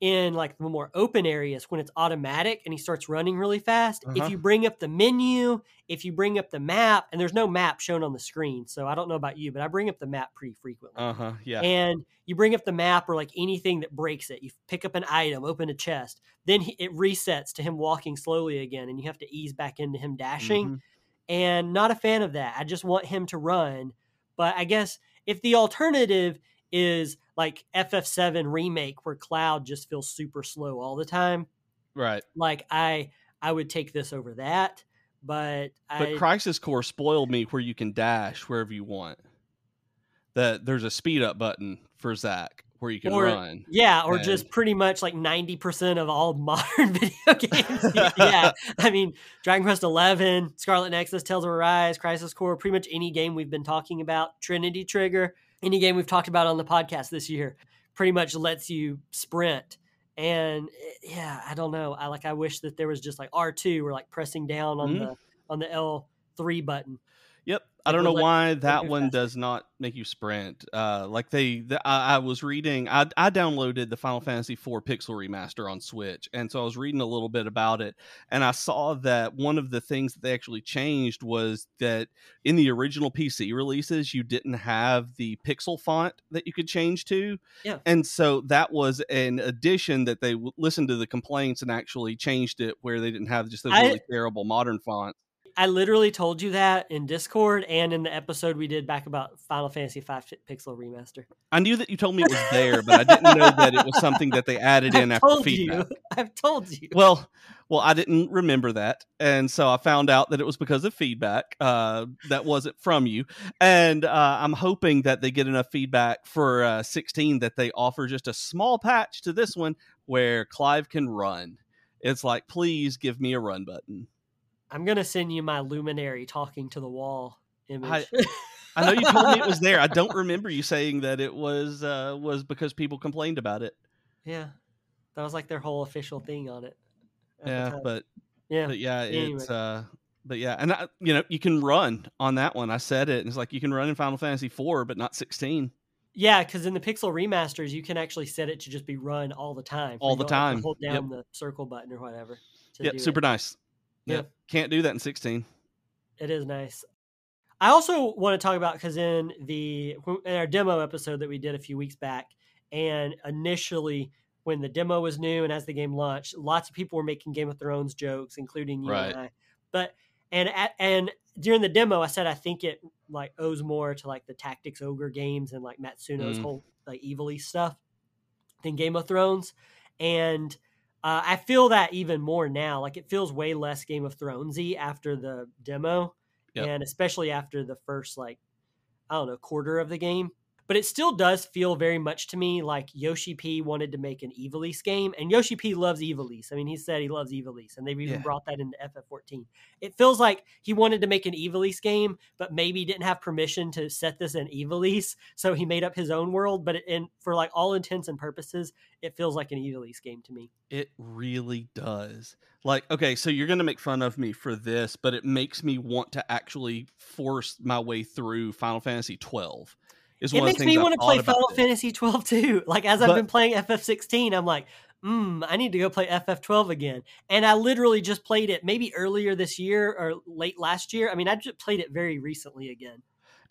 [0.00, 4.02] in like the more open areas when it's automatic and he starts running really fast
[4.06, 4.24] Uh-huh.
[4.24, 7.46] if you bring up the menu if you bring up the map and there's no
[7.46, 9.98] map shown on the screen so i don't know about you but i bring up
[9.98, 11.32] the map pretty frequently Uh huh.
[11.44, 11.60] Yeah.
[11.60, 14.94] and you bring up the map or like anything that breaks it you pick up
[14.94, 18.98] an item open a chest then he, it resets to him walking slowly again and
[18.98, 20.80] you have to ease back into him dashing Mhm.
[21.28, 22.54] and not a fan of that.
[22.58, 23.92] I just want him to run.
[24.36, 26.38] But I guess if the alternative
[26.72, 31.46] is like FF7 remake where Cloud just feels super slow all the time,
[31.94, 32.22] Right.
[32.36, 33.10] like I
[33.42, 34.84] I would take this over that.
[35.22, 39.18] But, But I Crisis Core spoiled me where you can dash wherever you want.
[40.34, 43.66] That there's a speed up button for Zack where you can Or- run.
[43.68, 47.84] yeah, or just pretty much like 90% of all modern video games.
[48.16, 48.52] yeah.
[48.78, 49.12] I mean,
[49.44, 53.50] Dragon Quest 11, Scarlet Nexus, Tales of Arise, Crisis Core, pretty much any game we've
[53.50, 57.56] been talking about, Trinity Trigger, any game we've talked about on the podcast this year,
[57.94, 59.78] pretty much lets you sprint.
[60.16, 61.94] And eh, yeah, I don't know.
[61.94, 64.94] I like I wish that there was just like R2 or like pressing down on
[64.94, 64.98] Mhm.
[64.98, 65.16] the
[65.48, 66.98] on the L3 button.
[67.46, 67.62] Yep.
[67.86, 69.18] I don't know like, why that one faster.
[69.18, 70.66] does not make you sprint.
[70.70, 74.84] Uh, like they, the, I, I was reading, I, I downloaded the Final Fantasy IV
[74.84, 77.96] Pixel Remaster on Switch, and so I was reading a little bit about it,
[78.30, 82.08] and I saw that one of the things that they actually changed was that
[82.44, 87.06] in the original PC releases, you didn't have the pixel font that you could change
[87.06, 87.78] to, Yeah.
[87.86, 92.14] and so that was an addition that they w- listened to the complaints and actually
[92.14, 95.18] changed it where they didn't have just those I- really terrible modern fonts.
[95.60, 99.38] I literally told you that in Discord and in the episode we did back about
[99.40, 100.06] Final Fantasy V
[100.48, 101.24] Pixel Remaster.
[101.52, 103.84] I knew that you told me it was there, but I didn't know that it
[103.84, 105.90] was something that they added in I've after told feedback.
[105.90, 105.96] you.
[106.16, 106.88] I've told you.
[106.94, 107.28] Well,
[107.68, 110.94] well, I didn't remember that, and so I found out that it was because of
[110.94, 111.56] feedback.
[111.60, 113.26] Uh, that wasn't from you,
[113.60, 118.06] and uh, I'm hoping that they get enough feedback for uh, 16 that they offer
[118.06, 121.58] just a small patch to this one where Clive can run.
[122.00, 124.06] It's like, please give me a run button.
[124.70, 128.06] I'm gonna send you my luminary talking to the wall image.
[128.76, 129.80] I know you told me it was there.
[129.80, 133.74] I don't remember you saying that it was uh, was because people complained about it.
[134.24, 134.48] yeah,
[135.16, 136.76] that was like their whole official thing on it.
[137.44, 138.04] Yeah, but
[138.48, 139.32] yeah, but yeah, Anyway.
[139.34, 139.84] it's uh
[140.24, 142.70] but yeah, and I, you know, you can run on that one.
[142.70, 145.14] I said it, and it's like you can run in Final Fantasy IV, but not
[145.16, 145.70] 16.
[146.14, 149.32] yeah, because in the Pixel remasters, you can actually set it to just be run
[149.32, 149.96] all the time.
[150.00, 150.62] All the don't have to time.
[150.62, 150.92] Hold Yep.
[150.92, 152.38] down the circle button or whatever.
[152.78, 153.22] Yeah, super it.
[153.22, 153.56] nice.
[154.10, 154.22] Yeah.
[154.48, 155.44] Can't do that in 16.
[156.18, 156.84] It is nice.
[157.60, 161.38] I also want to talk about because in the in our demo episode that we
[161.38, 162.30] did a few weeks back,
[162.72, 164.10] and initially
[164.44, 167.32] when the demo was new and as the game launched, lots of people were making
[167.34, 169.10] Game of Thrones jokes, including you Right.
[169.12, 169.30] and I.
[169.72, 169.94] But
[170.32, 174.08] and at, and during the demo, I said I think it like owes more to
[174.08, 176.42] like the Tactics Ogre games and like Matsuno's Mm.
[176.42, 177.76] whole like evilly stuff
[178.62, 179.52] than Game of Thrones,
[179.98, 180.56] and
[181.02, 182.80] uh, I feel that even more now.
[182.80, 186.14] Like it feels way less Game of Thronesy after the demo,
[186.54, 186.66] Yep.
[186.68, 188.38] and especially after the first like
[189.08, 190.30] I don't know quarter of the game.
[190.70, 194.22] But it still does feel very much to me like Yoshi P wanted to make
[194.22, 196.52] an Ivalice game, and Yoshi P loves Ivalice.
[196.52, 198.22] I mean, he said he loves Ivalice, and they've even Yeah.
[198.22, 199.46] brought that into FF14.
[199.80, 203.72] It feels like he wanted to make an Ivalice game, but maybe didn't have permission
[203.72, 206.64] to set this in Ivalice, so he made up his own world.
[206.64, 210.22] But it, in for like all intents and purposes, it feels like an Ivalice game
[210.22, 210.52] to me.
[210.70, 212.36] It really does.
[212.62, 215.64] Like, okay, so you're going to make fun of me for this, but it makes
[215.64, 219.76] me want to actually force my way through Final Fantasy 12.
[220.20, 221.48] It makes me want to play Final.
[221.54, 222.62] Fantasy 12 too.
[222.66, 224.66] Like as I've But- been playing FF16, I'm like,
[225.02, 227.02] hmm, I need to go play FF12 again.
[227.28, 231.10] And I literally just played it maybe earlier this year or late last year.
[231.10, 233.02] I mean, I just played it very recently again.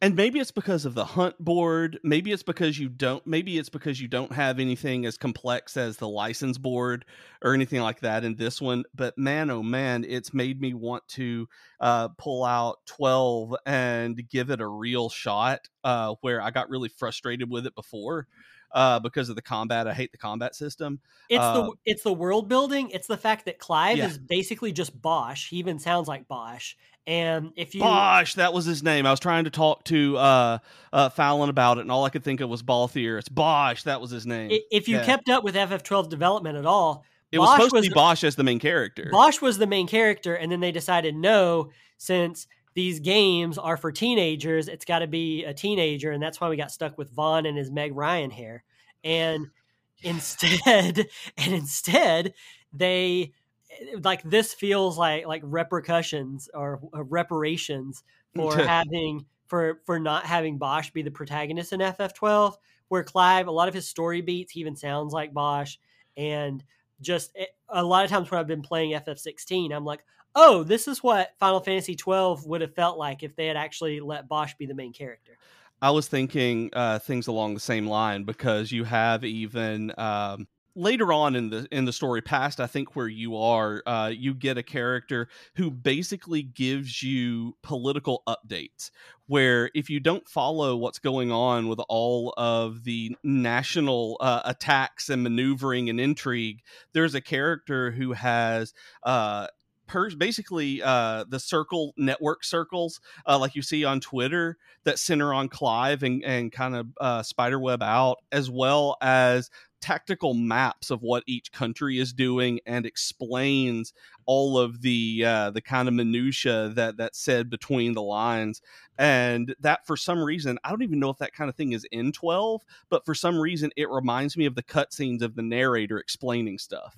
[0.02, 3.68] And maybe it's because of the hunt board maybe it's because you don't maybe it's
[3.68, 7.04] because you don't have anything as complex as the license board
[7.42, 11.06] or anything like that in this one but man oh man it's made me want
[11.10, 11.48] to
[11.82, 16.90] uh, pull out 12 and give it a real shot uh, where i got really
[16.90, 18.26] frustrated with it before
[18.72, 22.14] uh, because of the combat i hate the combat system It's Uh, the it's the
[22.14, 22.90] world building.
[22.92, 24.08] It's the fact that Clive Yeah.
[24.08, 25.50] is basically just Basch.
[25.50, 26.76] He even sounds like Basch.
[27.10, 29.08] And if you Basch, that was his name.
[29.08, 30.58] I was trying to talk to uh,
[30.94, 33.18] uh, Fallon about it, and all I could think of was Balthier.
[33.18, 34.52] It's Basch, that was his name.
[34.70, 35.06] if you Yeah.
[35.06, 38.24] kept up with FF12 development at all, it was Basch supposed was to be Basch
[38.24, 39.10] as the main character.
[39.12, 42.46] Basch was the main character, and then they decided no, since
[42.76, 46.58] these games are for teenagers, it's got to be a teenager, and that's why we
[46.58, 48.64] got stuck with Vaan and his Meg Ryan hair.
[49.04, 49.48] And
[50.04, 52.36] instead, and instead,
[52.72, 53.34] they
[54.04, 58.04] like this feels like like repercussions or uh, reparations
[58.36, 62.56] for having for for not having Basch be the protagonist in FF12.
[62.88, 65.80] Where Clive, a lot of his story beats, he even sounds like Basch,
[66.18, 66.64] and
[67.02, 67.38] just
[67.70, 70.04] a lot of times when I've been playing FF16, I'm like,
[70.36, 74.00] oh, this is what Final Fantasy 12 would have felt like if they had actually
[74.00, 75.38] let Basch be the main character.
[75.82, 81.12] I was thinking uh, things along the same line because you have even um, later
[81.12, 84.58] on in the in the story past, I think where you are, uh, you get
[84.58, 88.92] a character who basically gives you political updates.
[89.28, 95.10] Where if you don't follow what's going on with all of the national uh, attacks
[95.10, 96.62] and maneuvering and intrigue,
[96.94, 98.74] there's a character who has.
[99.04, 99.48] Uh,
[100.18, 105.50] basically uh, the circle network circles uh, like you see on Twitter that center on
[105.50, 109.50] Clive and, and kind of uh, spiderweb out, as well as
[109.82, 113.94] tactical maps of what each country is doing and explains
[114.26, 118.62] all of the uh, the kind of minutia that that's said between the lines.
[118.98, 121.86] And that for some reason, I don't even know if that kind of thing is
[121.92, 125.98] in 12, but for some reason it reminds me of the cutscenes of the narrator
[125.98, 126.98] explaining stuff.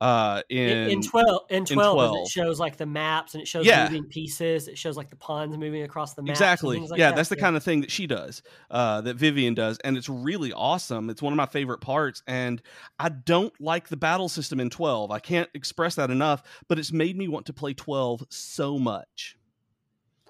[0.00, 2.16] Uh in, in, in 12 in 12, 12.
[2.16, 3.84] it shows like the maps and it shows Yeah.
[3.84, 6.82] moving pieces it shows like the pawns moving across the map exactly.
[6.96, 10.08] yeah that's the kind of thing that she does uh that vivian does and it's
[10.08, 11.10] really awesome.
[11.10, 12.62] It's one of my favorite parts and
[12.98, 16.92] i don't like the battle system in 12 i can't express that enough but it's
[16.92, 19.36] made me want to play 12 so much.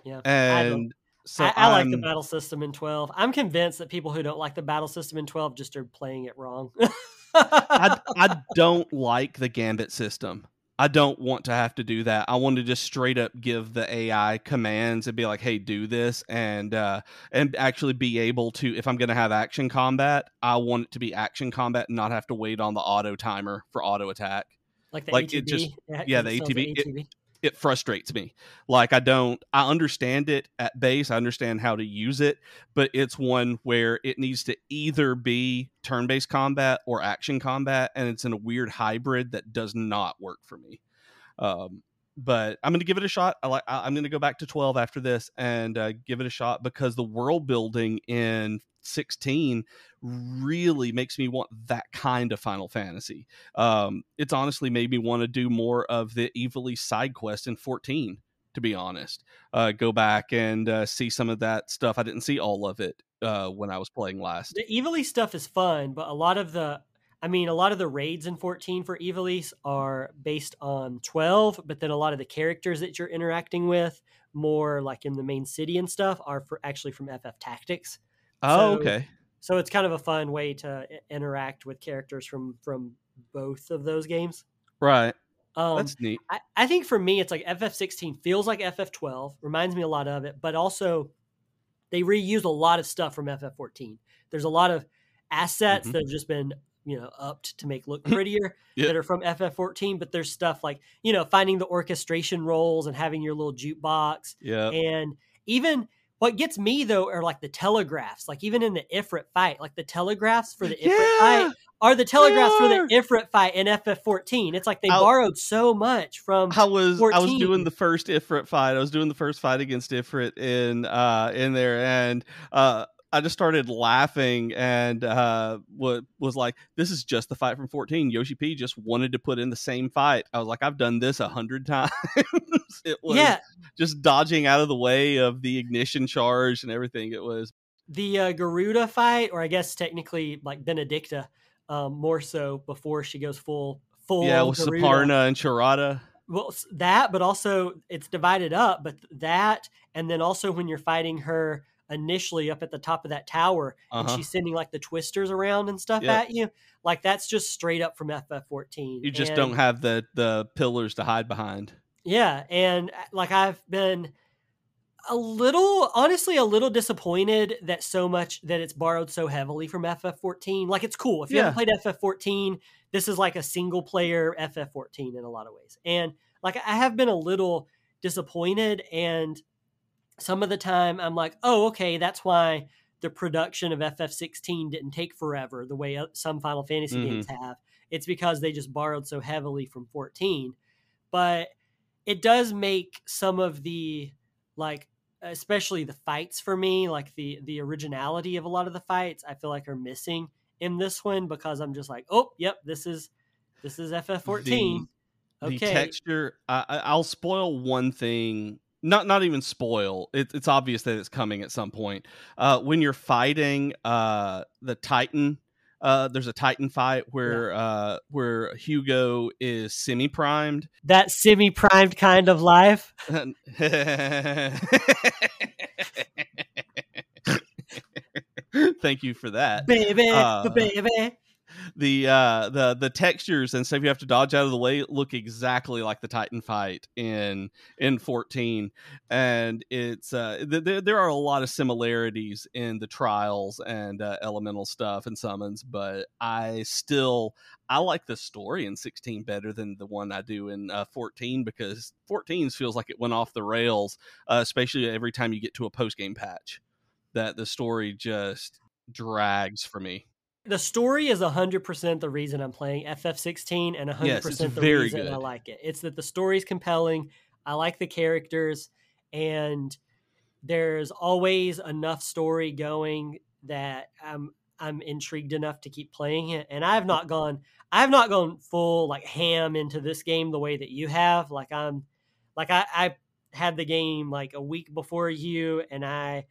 [0.04, 0.28] Yeah I
[0.64, 0.94] and
[1.26, 4.38] so I, I like the battle system in 12 i'm convinced that people who don't
[4.38, 6.70] like the battle system in 12 just are playing it wrong
[7.34, 10.46] I, I don't like the gambit system.
[10.78, 12.24] I don't want to have to do that.
[12.26, 15.86] I want to just straight up give the AI commands and be like, "Hey, do
[15.86, 18.74] this," and uh, and actually be able to.
[18.74, 21.96] If I'm going to have action combat, I want it to be action combat and
[21.96, 24.46] not have to wait on the auto timer for auto attack.
[24.90, 25.34] like the Like, ATB.
[25.34, 25.70] it just-
[26.06, 27.06] Yeah, the ATB,
[27.42, 28.34] it- frustrates me.
[28.68, 29.42] Like I don't.
[29.52, 31.10] I understand it at base.
[31.10, 32.38] I understand how to use it,
[32.74, 38.08] but it's one where it needs to either be turn-based combat or action combat, and
[38.08, 40.80] it's in a weird hybrid that does not work for me.
[41.38, 41.82] Um,
[42.24, 43.36] but I'm going to give it a shot.
[43.42, 43.62] I like.
[43.66, 46.62] I'm going to go back to 12 after this and uh, give it a shot
[46.62, 49.64] because the world building in 16
[50.02, 53.26] really makes me want that kind of Final Fantasy.
[53.54, 57.56] Um, it's honestly made me want to do more of the Ivalice side quest in
[57.56, 58.18] 14.
[58.54, 61.98] To be honest, uh, go back and uh, see some of that stuff.
[61.98, 64.54] I didn't see all of it uh, when I was playing last.
[64.54, 66.80] The Ivalice stuff is fun, but a lot of the,
[67.22, 71.60] I mean, a lot of the raids in 14 for Ivalice are based on 12,
[71.66, 74.00] but then a lot of the characters that you're interacting with,
[74.32, 77.98] more like in the main city and stuff, are for actually from FF Tactics.
[78.42, 79.08] Oh, So- okay.
[79.42, 82.92] So it's kind of a fun way to interact with characters from from
[83.32, 84.44] both of those games.
[84.80, 85.14] Right.
[85.56, 86.20] Um, That's neat.
[86.30, 90.08] I, I think for me, it's like FF16 feels like FF12, reminds me a lot
[90.08, 91.10] of it, but also
[91.90, 93.98] they reuse a lot of stuff from FF14.
[94.30, 94.86] There's a lot of
[95.30, 95.92] assets Mhm.
[95.92, 96.52] that have just been,
[96.84, 98.86] you know, upped to make look prettier Yeah.
[98.86, 102.96] that are from FF14, but there's stuff like, you know, finding the orchestration roles and
[102.96, 104.36] having your little jukebox.
[104.40, 104.70] Yeah.
[104.70, 105.16] And
[105.46, 105.88] even
[106.18, 109.74] what gets me though are like the telegraphs, like even in the Ifrit fight, like
[109.74, 111.18] the telegraphs for the Ifrit Yeah.
[111.18, 114.54] fight are the telegraphs for the Ifrit fight in FF14.
[114.54, 118.08] It's like they I'll- borrowed so much from I was I was doing the first
[118.08, 118.72] Ifrit fight.
[118.76, 123.20] I was doing the first fight against Ifrit in uh in there and uh I
[123.20, 128.10] just started laughing and uh was like this is just the fight from 14.
[128.10, 130.26] Yoshi P just wanted to put in the same fight.
[130.32, 131.90] I was like I've done this a hundred times.
[132.84, 133.40] it was yeah
[133.76, 137.12] just dodging out of the way of the ignition charge and everything.
[137.12, 137.52] It was
[137.88, 141.28] the uh, Garuda fight, or I guess technically like Benedicta,
[141.68, 144.24] um, more so before she goes full full.
[144.24, 144.86] yeah, with Garuda.
[144.86, 146.00] Suparna and Chirada.
[146.28, 148.84] Well, that, but also it's divided up.
[148.84, 153.10] But that, and then also when you're fighting her initially up at the top of
[153.10, 154.16] that tower, and Uh-huh.
[154.16, 156.16] she's sending like the twisters around and stuff Yep.
[156.24, 156.50] at you,
[156.84, 159.00] like that's just straight up from FF14.
[159.02, 161.72] You just And- don't have the the pillars to hide behind.
[162.04, 164.12] Yeah, and uh, like I've been
[165.08, 169.82] a little honestly a little disappointed that so much that it's borrowed so heavily from
[169.84, 170.68] FF14.
[170.68, 171.24] Like it's cool.
[171.24, 172.58] If you haven't played FF14,
[172.92, 175.78] this is like a single player FF14 in a lot of ways.
[175.84, 177.66] And like I have been a little
[178.02, 179.40] disappointed and
[180.22, 182.68] some of the time I'm like, "Oh, okay, that's why
[183.00, 187.00] the production of FF16 didn't take forever the way uh, some Final Fantasy Mhm.
[187.00, 187.56] games have.
[187.90, 190.54] It's because they just borrowed so heavily from 14."
[191.10, 191.48] But
[192.06, 194.12] it does make some of the
[194.56, 194.88] like
[195.22, 199.22] especially the fights for me like the the originality of a lot of the fights
[199.28, 200.28] i feel like are missing
[200.60, 203.10] in this one because i'm just like oh yep this is
[203.62, 204.88] this is ff14
[205.42, 210.08] The okay texture I, I- i'll spoil one thing not not even spoil.
[210.12, 212.06] It, it's obvious that it's coming at some point.
[212.38, 215.38] Uh when you're fighting uh the titan
[215.80, 222.28] uh there's a titan fight where uh where hugo is semi primed that semi-primed kind
[222.28, 222.92] of life.
[228.82, 229.66] Thank you for that.
[229.66, 231.16] Baby Uh, baby
[231.80, 234.84] the uh the the textures and stuff you have to dodge out of the way
[234.88, 238.70] look exactly like the titan fight in in 14
[239.08, 244.02] and it's uh th- th- there are a lot of similarities in the trials and
[244.02, 247.34] uh, elemental stuff and summons but i still
[247.70, 251.44] i like the story in 16 better than the one i do in uh, 14
[251.44, 253.96] because 14 feels like it went off the rails
[254.28, 256.60] uh, especially every time you get to a post game patch
[257.14, 258.60] that the story just
[258.92, 260.06] drags for me
[260.46, 265.16] the story is 100% the reason i'm playing ff16 and 100% Yes, the reason i
[265.16, 267.10] like it it's that the story's compelling
[267.44, 268.70] i like the characters
[269.12, 269.76] and
[270.42, 276.46] there's always enough story going that um, I'm intrigued enough to keep playing it.
[276.50, 277.40] And I have not gone
[277.72, 281.30] I have not gone full like ham into this game the way that you have.
[281.30, 281.84] Like I'm
[282.36, 282.96] like I, I
[283.32, 286.26] had the game like a week before you and I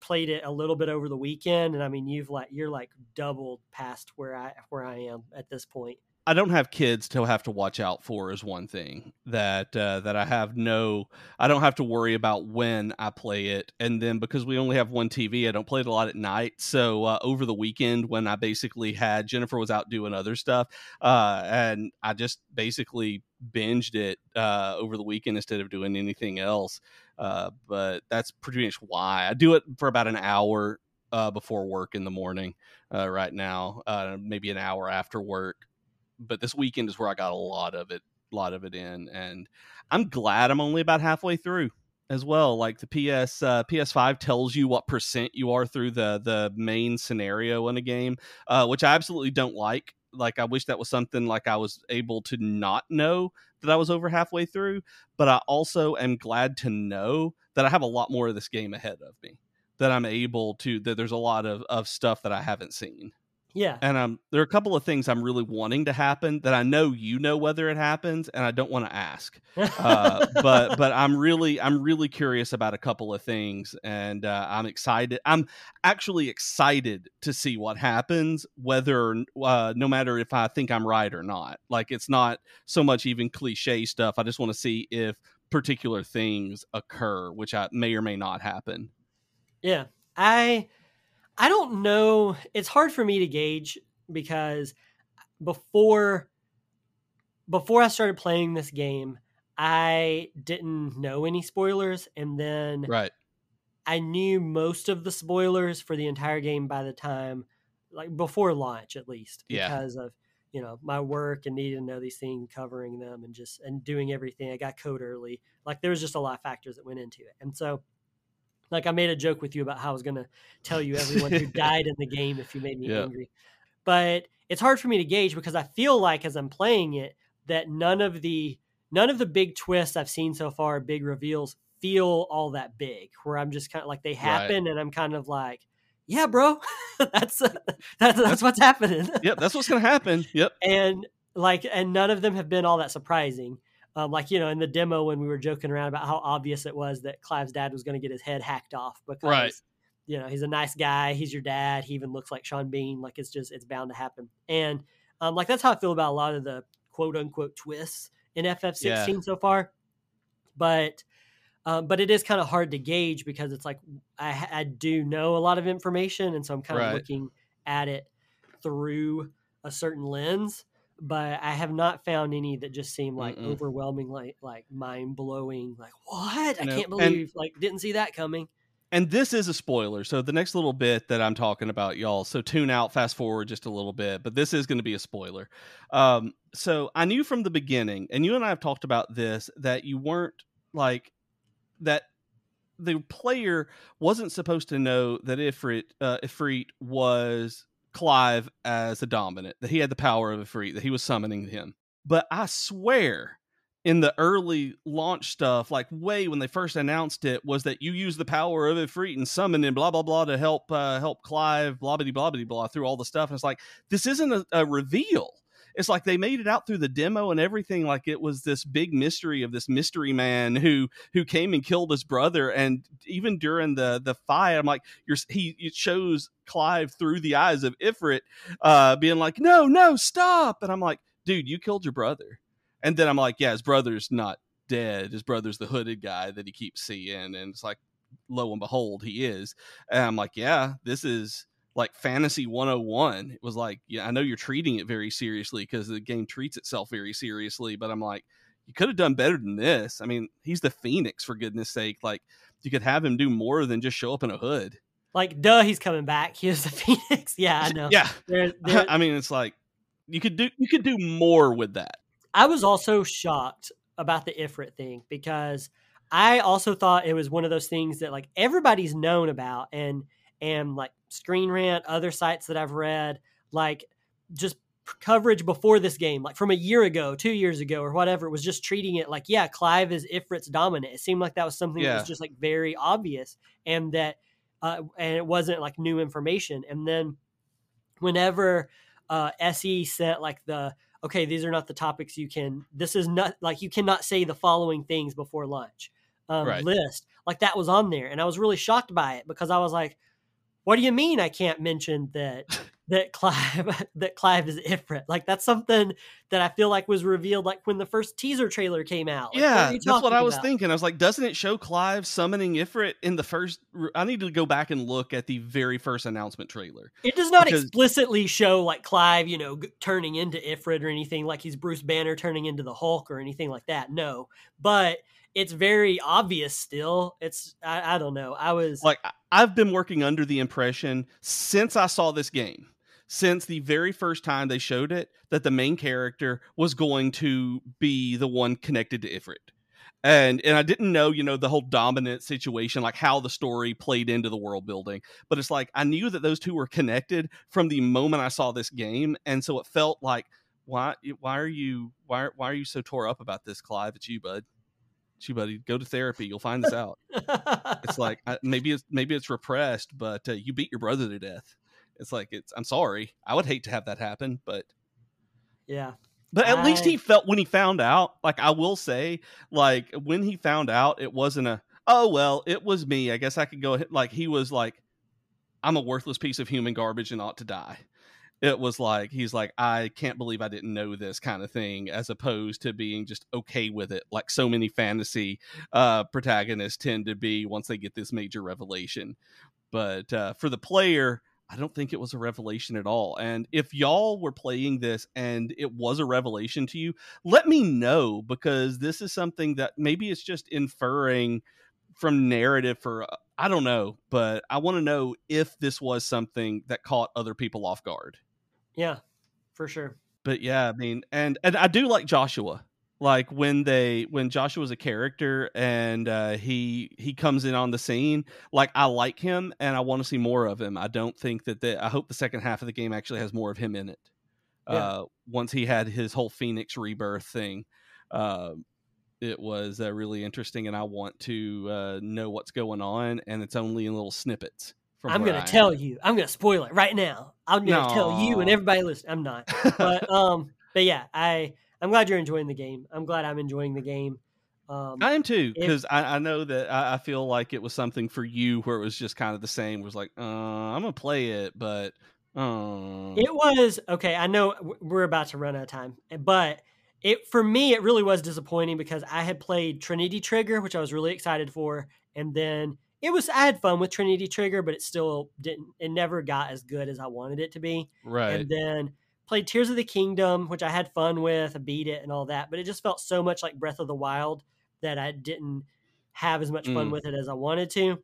[0.00, 2.90] played it a little bit over the weekend and I mean you've like you're like
[3.14, 5.98] doubled past where I where I am at this point.
[6.26, 10.00] I don't have kids to have to watch out for is one thing that uh,
[10.00, 14.00] that I have no I don't have to worry about when I play it and
[14.02, 16.54] then because we only have one TV I don't play it a lot at night
[16.58, 20.68] so uh, over the weekend when I basically had Jennifer was out doing other stuff
[21.00, 23.22] uh, and I just basically
[23.52, 26.80] binged it uh, over the weekend instead of doing anything else
[27.20, 30.80] uh, but that's pretty much why I do it for about an hour
[31.12, 32.54] uh, before work in the morning
[32.92, 33.82] right now
[34.20, 35.66] maybe an hour after work
[36.20, 38.02] but this weekend is where I got a lot of it,
[38.32, 39.48] a lot of it in, and
[39.90, 41.70] I'm glad I'm only about halfway through
[42.10, 42.56] as well.
[42.56, 46.98] Like the PS uh, PS5 tells you what percent you are through the the main
[46.98, 49.94] scenario in a game, uh, which I absolutely don't like.
[50.12, 53.76] Like I wish that was something like I was able to not know that I
[53.76, 54.82] was over halfway through,
[55.16, 58.48] but I also am glad to know that I have a lot more of this
[58.48, 59.38] game ahead of me.
[59.78, 63.12] That I'm able to that there's a lot of, of stuff that I haven't seen.
[63.52, 63.78] Yeah.
[63.82, 66.62] And um, there are a couple of things I'm really wanting to happen that I
[66.62, 69.40] know you know whether it happens, and I don't want to ask.
[69.56, 74.46] Uh, but but I'm really I'm really curious about a couple of things, and uh,
[74.48, 75.18] I'm excited.
[75.24, 75.48] I'm
[75.82, 81.12] actually excited to see what happens, whether uh, no matter if I think I'm right
[81.12, 81.58] or not.
[81.68, 84.14] Like it's not so much even cliche stuff.
[84.18, 85.16] I just want to see if
[85.50, 88.90] particular things occur, which I may or may not happen.
[89.62, 89.86] Yeah,
[90.16, 90.68] I
[91.40, 92.36] I don't know.
[92.54, 93.78] It's hard for me to gauge
[94.12, 94.74] because
[95.42, 96.30] before
[97.48, 99.18] before I started playing this game,
[99.58, 103.12] I didn't know any spoilers and then Right.
[103.86, 107.46] I knew most of the spoilers for the entire game by the time
[107.92, 109.68] like before launch at least Yeah.
[109.68, 110.12] because of
[110.52, 113.82] you know my work and needing to know these things covering them and just and
[113.82, 116.86] doing everything i got code early like there was just a lot of factors that
[116.86, 117.82] went into it and so
[118.70, 120.26] like I made a joke with you about how I was going to
[120.62, 123.02] tell you everyone who died in the game if you made me Yeah.
[123.02, 123.28] angry.
[123.84, 127.16] But it's hard for me to gauge because I feel like as I'm playing it
[127.46, 128.58] that none of the
[128.90, 133.10] none of the big twists I've seen so far, big reveals feel all that big.
[133.24, 135.66] Where I'm just kind of like they happen and I'm kind of like,
[136.06, 136.58] yeah, bro,
[137.00, 137.38] uh, that's
[137.98, 139.08] that's that's what's happening.
[139.22, 140.24] Yep, that's what's going to happen.
[140.32, 140.52] Yep.
[140.62, 143.58] and like and none of them have been all that surprising
[143.96, 146.66] um, like you know in the demo when we were joking around about how obvious
[146.66, 149.54] it was that clive's dad was going to get his head hacked off because Right.
[150.06, 153.00] you know he's a nice guy he's your dad he even looks like sean bean
[153.00, 154.84] like it's just it's bound to happen and
[155.20, 158.44] um, like that's how i feel about a lot of the quote unquote twists in
[158.46, 159.20] ff16 Yeah.
[159.22, 159.72] so far
[160.56, 161.04] but
[161.66, 163.80] um, but it is kind of hard to gauge because it's like
[164.18, 166.88] I, I do know a lot of information and so i'm kind of Right.
[166.88, 167.30] looking
[167.66, 168.08] at it
[168.62, 169.32] through
[169.64, 170.66] a certain lens
[171.00, 173.46] but i have not found any that just seem like Mm-mm.
[173.46, 178.14] overwhelming like like mind-blowing like what i No, can't and- believe like didn't see that
[178.14, 178.48] coming
[178.92, 180.02] And this is a spoiler.
[180.02, 182.24] So the next little bit that I'm talking about, y'all.
[182.24, 184.94] So tune out, fast forward just a little bit, but this is going to be
[184.94, 185.48] a spoiler.
[185.92, 189.48] Um, so I knew from the beginning, and you and I have talked about this,
[189.58, 190.34] that you weren't
[190.72, 191.12] like
[191.82, 192.02] that.
[192.80, 193.68] The player
[194.00, 199.78] wasn't supposed to know that Ifrit, uh, Ifrit was Clive as a dominant, that he
[199.78, 201.74] had the power of Ifrit, that he was summoning him.
[202.06, 203.38] But I swear,
[203.84, 207.92] in the early launch stuff, like way when they first announced it, was that you
[207.92, 211.22] use the power of Ifrit and summon and blah blah blah to help uh, help
[211.22, 213.30] Clive blah blah blah blah blah through all the stuff.
[213.30, 215.30] And it's like this isn't a, a reveal.
[215.74, 218.64] It's like they made it out through the demo and everything, like it was this
[218.64, 222.50] big mystery of this mystery man who who came and killed his brother.
[222.50, 227.36] And even during the the fight, I'm like, you're he it shows Clive through the
[227.36, 228.20] eyes of Ifrit,
[228.60, 230.62] uh, being like, no, no, stop.
[230.62, 232.40] And I'm like, dude, you killed your brother.
[232.82, 235.12] And then I'm like, yeah, his brother's not dead.
[235.12, 237.34] His brother's the hooded guy that he keeps seeing.
[237.34, 237.78] And it's like,
[238.28, 239.54] lo and behold, he is.
[239.90, 241.46] And I'm like, yeah, this is
[241.80, 243.32] like fantasy 101.
[243.32, 246.56] It was like, yeah, I know you're treating it very seriously because the game treats
[246.56, 248.24] itself very seriously, but I'm like,
[248.66, 250.00] you could have done better than this.
[250.00, 251.98] I mean, he's the Phoenix for goodness sake.
[252.04, 252.22] Like,
[252.62, 254.78] you could have him do more than just show up in a hood.
[255.14, 256.70] like duh he's coming back he's the
[257.10, 258.08] phoenix yeah i know Yeah.
[258.28, 259.54] there, there, I mean, it's like
[260.06, 261.96] you could do you could do more with that.
[262.34, 265.68] I was also shocked about the Ifrit thing because
[266.12, 270.04] I also thought it was one of those things that like everybody's known about and
[270.40, 273.20] and like Screen Rant, other sites that I've read,
[273.52, 273.84] like
[274.32, 274.56] just
[275.00, 278.42] coverage before this game, like from a year ago, two years ago, or whatever, was
[278.42, 280.94] just treating it like, yeah, Clive is Ifrit's dominant.
[280.94, 283.36] It seemed like that was something that was just like very obvious,
[283.66, 284.16] and that
[284.62, 286.64] uh, and it wasn't like new information.
[286.68, 287.16] And then
[287.98, 288.70] whenever
[289.08, 292.66] uh, SE sent like the okay, these are not the topics you can.
[292.72, 295.90] This is not like you cannot say the following things before lunch
[296.28, 296.64] um, Right.
[296.64, 297.06] list.
[297.26, 299.72] Like that was on there, and I was really shocked by it because I was
[299.72, 299.96] like,
[300.64, 302.44] "What do you mean I can't mention that
[302.88, 305.04] that Clive that Clive is Ifrit?
[305.08, 305.92] Like that's something
[306.30, 309.34] that I feel like was revealed like when the first teaser trailer came out.
[309.34, 310.44] Like, yeah, you that's what I was about?
[310.44, 310.70] thinking.
[310.70, 313.60] I was like, doesn't it show Clive summoning Ifrit in the first?
[313.94, 316.92] I need to go back and look at the very first announcement trailer.
[317.04, 320.88] It does not Because- explicitly show like Clive, you know, g- turning into Ifrit or
[320.88, 323.90] anything like he's Bruce Banner turning into the Hulk or anything like that.
[323.90, 324.28] No,
[324.60, 324.98] but
[325.34, 327.16] it's very obvious still.
[327.20, 328.34] It's I, I don't know.
[328.34, 328.98] I was Like
[329.32, 332.66] I've been working under the impression since I saw this game,
[333.06, 337.60] since the very first time they showed it, that the main character was going to
[337.78, 339.36] be the one connected to Ifrit.
[340.02, 343.74] And and I didn't know, you know, the whole dominant situation, like how the story
[343.74, 345.02] played into the world building.
[345.28, 348.50] But it's like I knew that those two were connected from the moment I saw
[348.50, 350.26] this game, and so it felt like
[350.64, 353.94] why why are you why why are you so tore up about this, Clive?
[353.94, 354.44] It's you, bud.
[355.28, 355.58] You, buddy.
[355.58, 356.26] Go to therapy.
[356.26, 356.98] You'll find this out
[357.84, 361.18] it's like I, maybe it's maybe it's repressed but uh, you beat your brother to
[361.18, 361.56] death
[361.98, 364.64] it's like it's i'm sorry i would hate to have that happen but
[365.66, 365.92] yeah.
[366.32, 370.22] but at least he felt when he found out like i will say like when
[370.22, 373.62] he found out it wasn't a oh well it was me i guess i could
[373.62, 374.82] go ahead like he was like
[375.62, 377.78] i'm a worthless piece of human garbage and ought to die
[378.42, 381.90] it was like he's like i can't believe i didn't know this kind of thing
[381.90, 385.38] as opposed to being just okay with it like so many fantasy
[385.72, 389.16] uh protagonists tend to be once they get this major revelation
[389.70, 391.22] but uh for the player
[391.52, 393.16] I don't think it was a revelation at all.
[393.16, 397.64] And if y'all were playing this and it was a revelation to you, let me
[397.64, 401.42] know because this is something that maybe it's just inferring
[401.96, 406.04] from narrative for uh, I don't know, but I want to know if this was
[406.04, 408.18] something that caught other people off guard.
[408.74, 408.96] Yeah.
[409.54, 409.96] For sure.
[410.24, 412.64] But yeah, I mean, and and I do like Joshua.
[413.02, 417.78] Like when they when Joshua's a character and uh, he he comes in on the
[417.78, 420.76] scene, like I like him and I want to see more of him.
[420.76, 423.32] I don't think that the I hope the second half of the game actually has
[423.32, 423.98] more of him in it.
[424.68, 424.76] Yeah.
[424.76, 427.64] Uh, once he had his whole Phoenix rebirth thing,
[428.10, 428.52] uh,
[429.22, 433.22] it was uh, really interesting, and I want to uh, know what's going on.
[433.26, 434.74] And it's only in little snippets.
[435.00, 435.78] From I'm gonna tell am.
[435.78, 435.98] you.
[436.02, 437.32] I'm gonna spoil it right now.
[437.50, 439.10] I'm gonna tell you and everybody listen.
[439.10, 439.52] I'm not.
[439.76, 442.86] But um but yeah, I I'm glad you're enjoying the game.
[442.92, 444.18] I'm glad I'm enjoying the game.
[444.68, 447.72] Um I am too, because I, I know that I, I feel like it was
[447.74, 449.80] something for you where it was just kind of the same.
[449.80, 451.92] It was like, uh, I'm gonna play it, but
[452.36, 454.14] uh, It was okay.
[454.14, 456.60] I know we're about to run out of time, eh, but
[457.02, 460.80] it for me it really was disappointing because I had played Trinity Trigger, which I
[460.80, 464.74] was really excited for, and then it was I had fun with Trinity Trigger, but
[464.74, 465.68] it still didn't.
[465.78, 467.88] It never got as good as I wanted it to be.
[468.04, 468.40] right.
[468.40, 468.92] And then
[469.26, 472.26] played Tears of the Kingdom, which I had fun with, I beat it and all
[472.26, 474.42] that, but it just felt so much like Breath of the Wild
[474.82, 475.64] that I didn't
[476.12, 476.90] have as much fun Mm.
[476.92, 478.02] with it as I wanted to.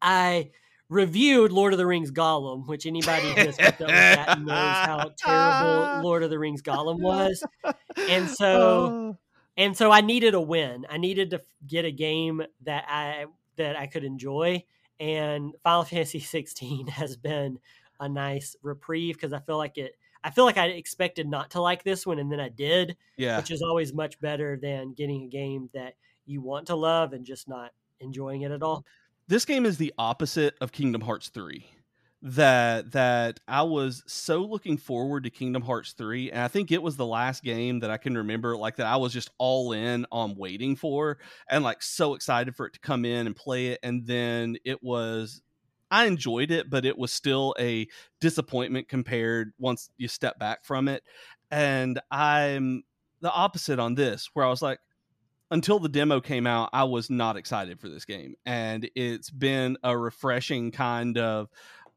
[0.00, 0.50] I
[0.88, 4.76] reviewed Lord of the Rings Gollum, which anybody who has kept up with that knows
[4.76, 7.42] how terrible Lord of the Rings Gollum was.
[8.08, 9.18] And so Oh.
[9.56, 10.86] and so I needed a win.
[10.88, 13.26] I needed to get a game that I
[13.58, 14.64] that I could enjoy.
[14.98, 17.58] And Final Fantasy 16 has been
[18.00, 19.92] a nice reprieve because I feel like it.
[20.24, 23.36] I feel like I expected not to like this one, and then I did, yeah,
[23.36, 25.94] which is always much better than getting a game that
[26.26, 28.84] you want to love and just not enjoying it at all.
[29.28, 31.64] this game is the opposite of Kingdom Hearts 3.
[32.20, 36.82] That that I was so looking forward to Kingdom Hearts 3 and I think it
[36.82, 40.04] was the last game that I can remember like that I was just all in
[40.10, 43.78] on waiting for and like so excited for it to come in and play it
[43.84, 45.42] and then it was
[45.92, 47.86] I enjoyed it but it was still a
[48.20, 51.04] disappointment compared once you step back from it.
[51.52, 52.82] And I'm
[53.20, 54.80] the opposite on this where I was like
[55.50, 59.78] until the demo came out, I was not excited for this game, and it's been
[59.82, 61.48] a refreshing kind of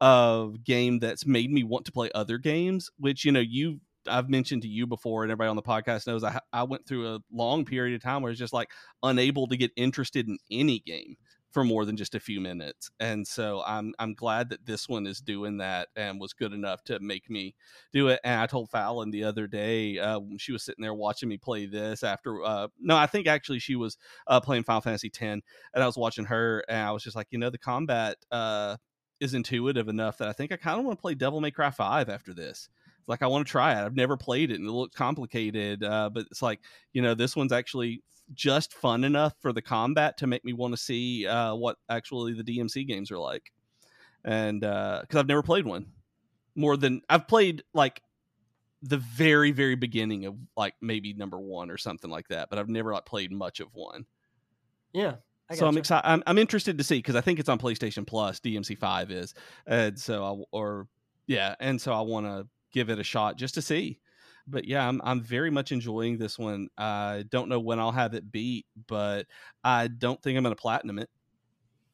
[0.02, 2.90] of game that's made me want to play other games.
[2.98, 6.24] Which you know you I've mentioned to you before, and everybody on the podcast knows
[6.24, 8.70] I I went through a long period of time where it's just like
[9.02, 11.16] unable to get interested in any game
[11.52, 12.90] for more than just a few minutes.
[12.98, 16.82] And so I'm I'm glad that this one is doing that and was good enough
[16.84, 17.54] to make me
[17.92, 18.20] do it.
[18.24, 21.66] And I told Fallon the other day uh, she was sitting there watching me play
[21.66, 22.42] this after.
[22.42, 25.42] Uh, no, I think actually she was uh, playing Final Fantasy X, and
[25.76, 28.76] I was watching her, and I was just like, you know, the combat uh,
[29.22, 31.70] is intuitive enough that I think I kind of want to play Devil May Cry
[31.70, 32.68] Five after this.
[32.98, 33.84] It's like I want to try it.
[33.84, 36.60] I've never played it, and it looks complicated, uh, but it's like
[36.92, 38.02] you know, this one's actually
[38.34, 42.34] just fun enough for the combat to make me want to see uh, what actually
[42.34, 43.52] the DMC games are like,
[44.24, 45.86] and because I've never played one
[46.54, 48.02] more than I've played like
[48.82, 52.68] the very very beginning of like maybe number one or something like that, but I've
[52.68, 54.06] never like played much of one.
[54.92, 55.16] Yeah.
[55.54, 56.08] So I'm excited.
[56.08, 58.40] I'm, I'm interested to see because I think it's on PlayStation Plus.
[58.40, 59.34] DMC Five is,
[59.66, 60.88] and so I or
[61.26, 63.98] yeah, and so I want to give it a shot just to see.
[64.46, 66.68] But yeah, I'm I'm very much enjoying this one.
[66.78, 69.26] I don't know when I'll have it beat, but
[69.62, 71.10] I don't think I'm going to platinum it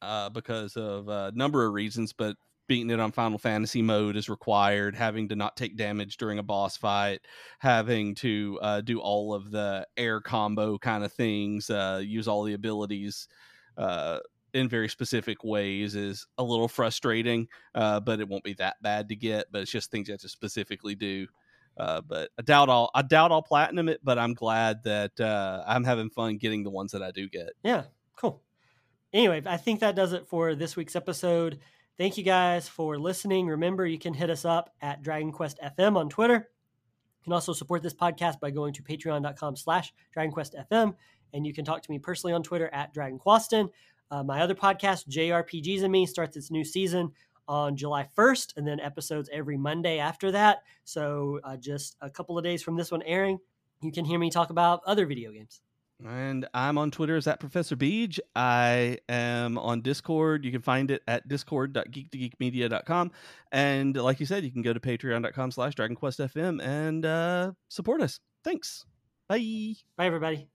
[0.01, 2.13] uh, because of a number of reasons.
[2.13, 2.37] But
[2.69, 6.43] beating it on Final Fantasy mode is required, having to not take damage during a
[6.43, 7.19] boss fight,
[7.57, 12.43] having to uh, do all of the air combo kind of things, uh, use all
[12.43, 13.27] the abilities
[13.75, 14.19] uh,
[14.53, 19.09] in very specific ways is a little frustrating, uh, but it won't be that bad
[19.09, 19.47] to get.
[19.51, 21.27] But it's just things you have to specifically do.
[21.75, 25.63] Uh, but I doubt I'll I doubt I'll platinum it, but I'm glad that uh,
[25.65, 27.49] I'm having fun getting the ones that I do get.
[27.63, 28.43] Yeah, cool.
[29.11, 31.59] Anyway, I think that does it for this week's episode.
[31.99, 33.47] Thank you guys for listening.
[33.47, 36.35] Remember, you can hit us up at Dragon Quest FM on Twitter.
[36.35, 40.95] You can also support this podcast by going to patreon.com slash dragonquestfm,
[41.33, 43.67] and you can talk to me personally on Twitter at dragonquaston.
[44.11, 47.11] Uh, my other podcast, JRPGs and Me, starts its new season
[47.49, 50.59] on July 1st, and then episodes every Monday after that.
[50.85, 53.39] So uh, just a couple of days from this one airing,
[53.81, 55.59] you can hear me talk about other video games.
[56.05, 58.19] And I'm on Twitter as at Professor Beej.
[58.35, 60.45] I am on Discord.
[60.45, 63.11] You can find it at discord.geek2geekmedia.com.
[63.51, 68.19] And like you said, you can go to patreon.com slash DragonQuestFM and uh, support us.
[68.43, 68.85] Thanks.
[69.27, 69.75] Bye.
[69.97, 70.47] Bye, everybody.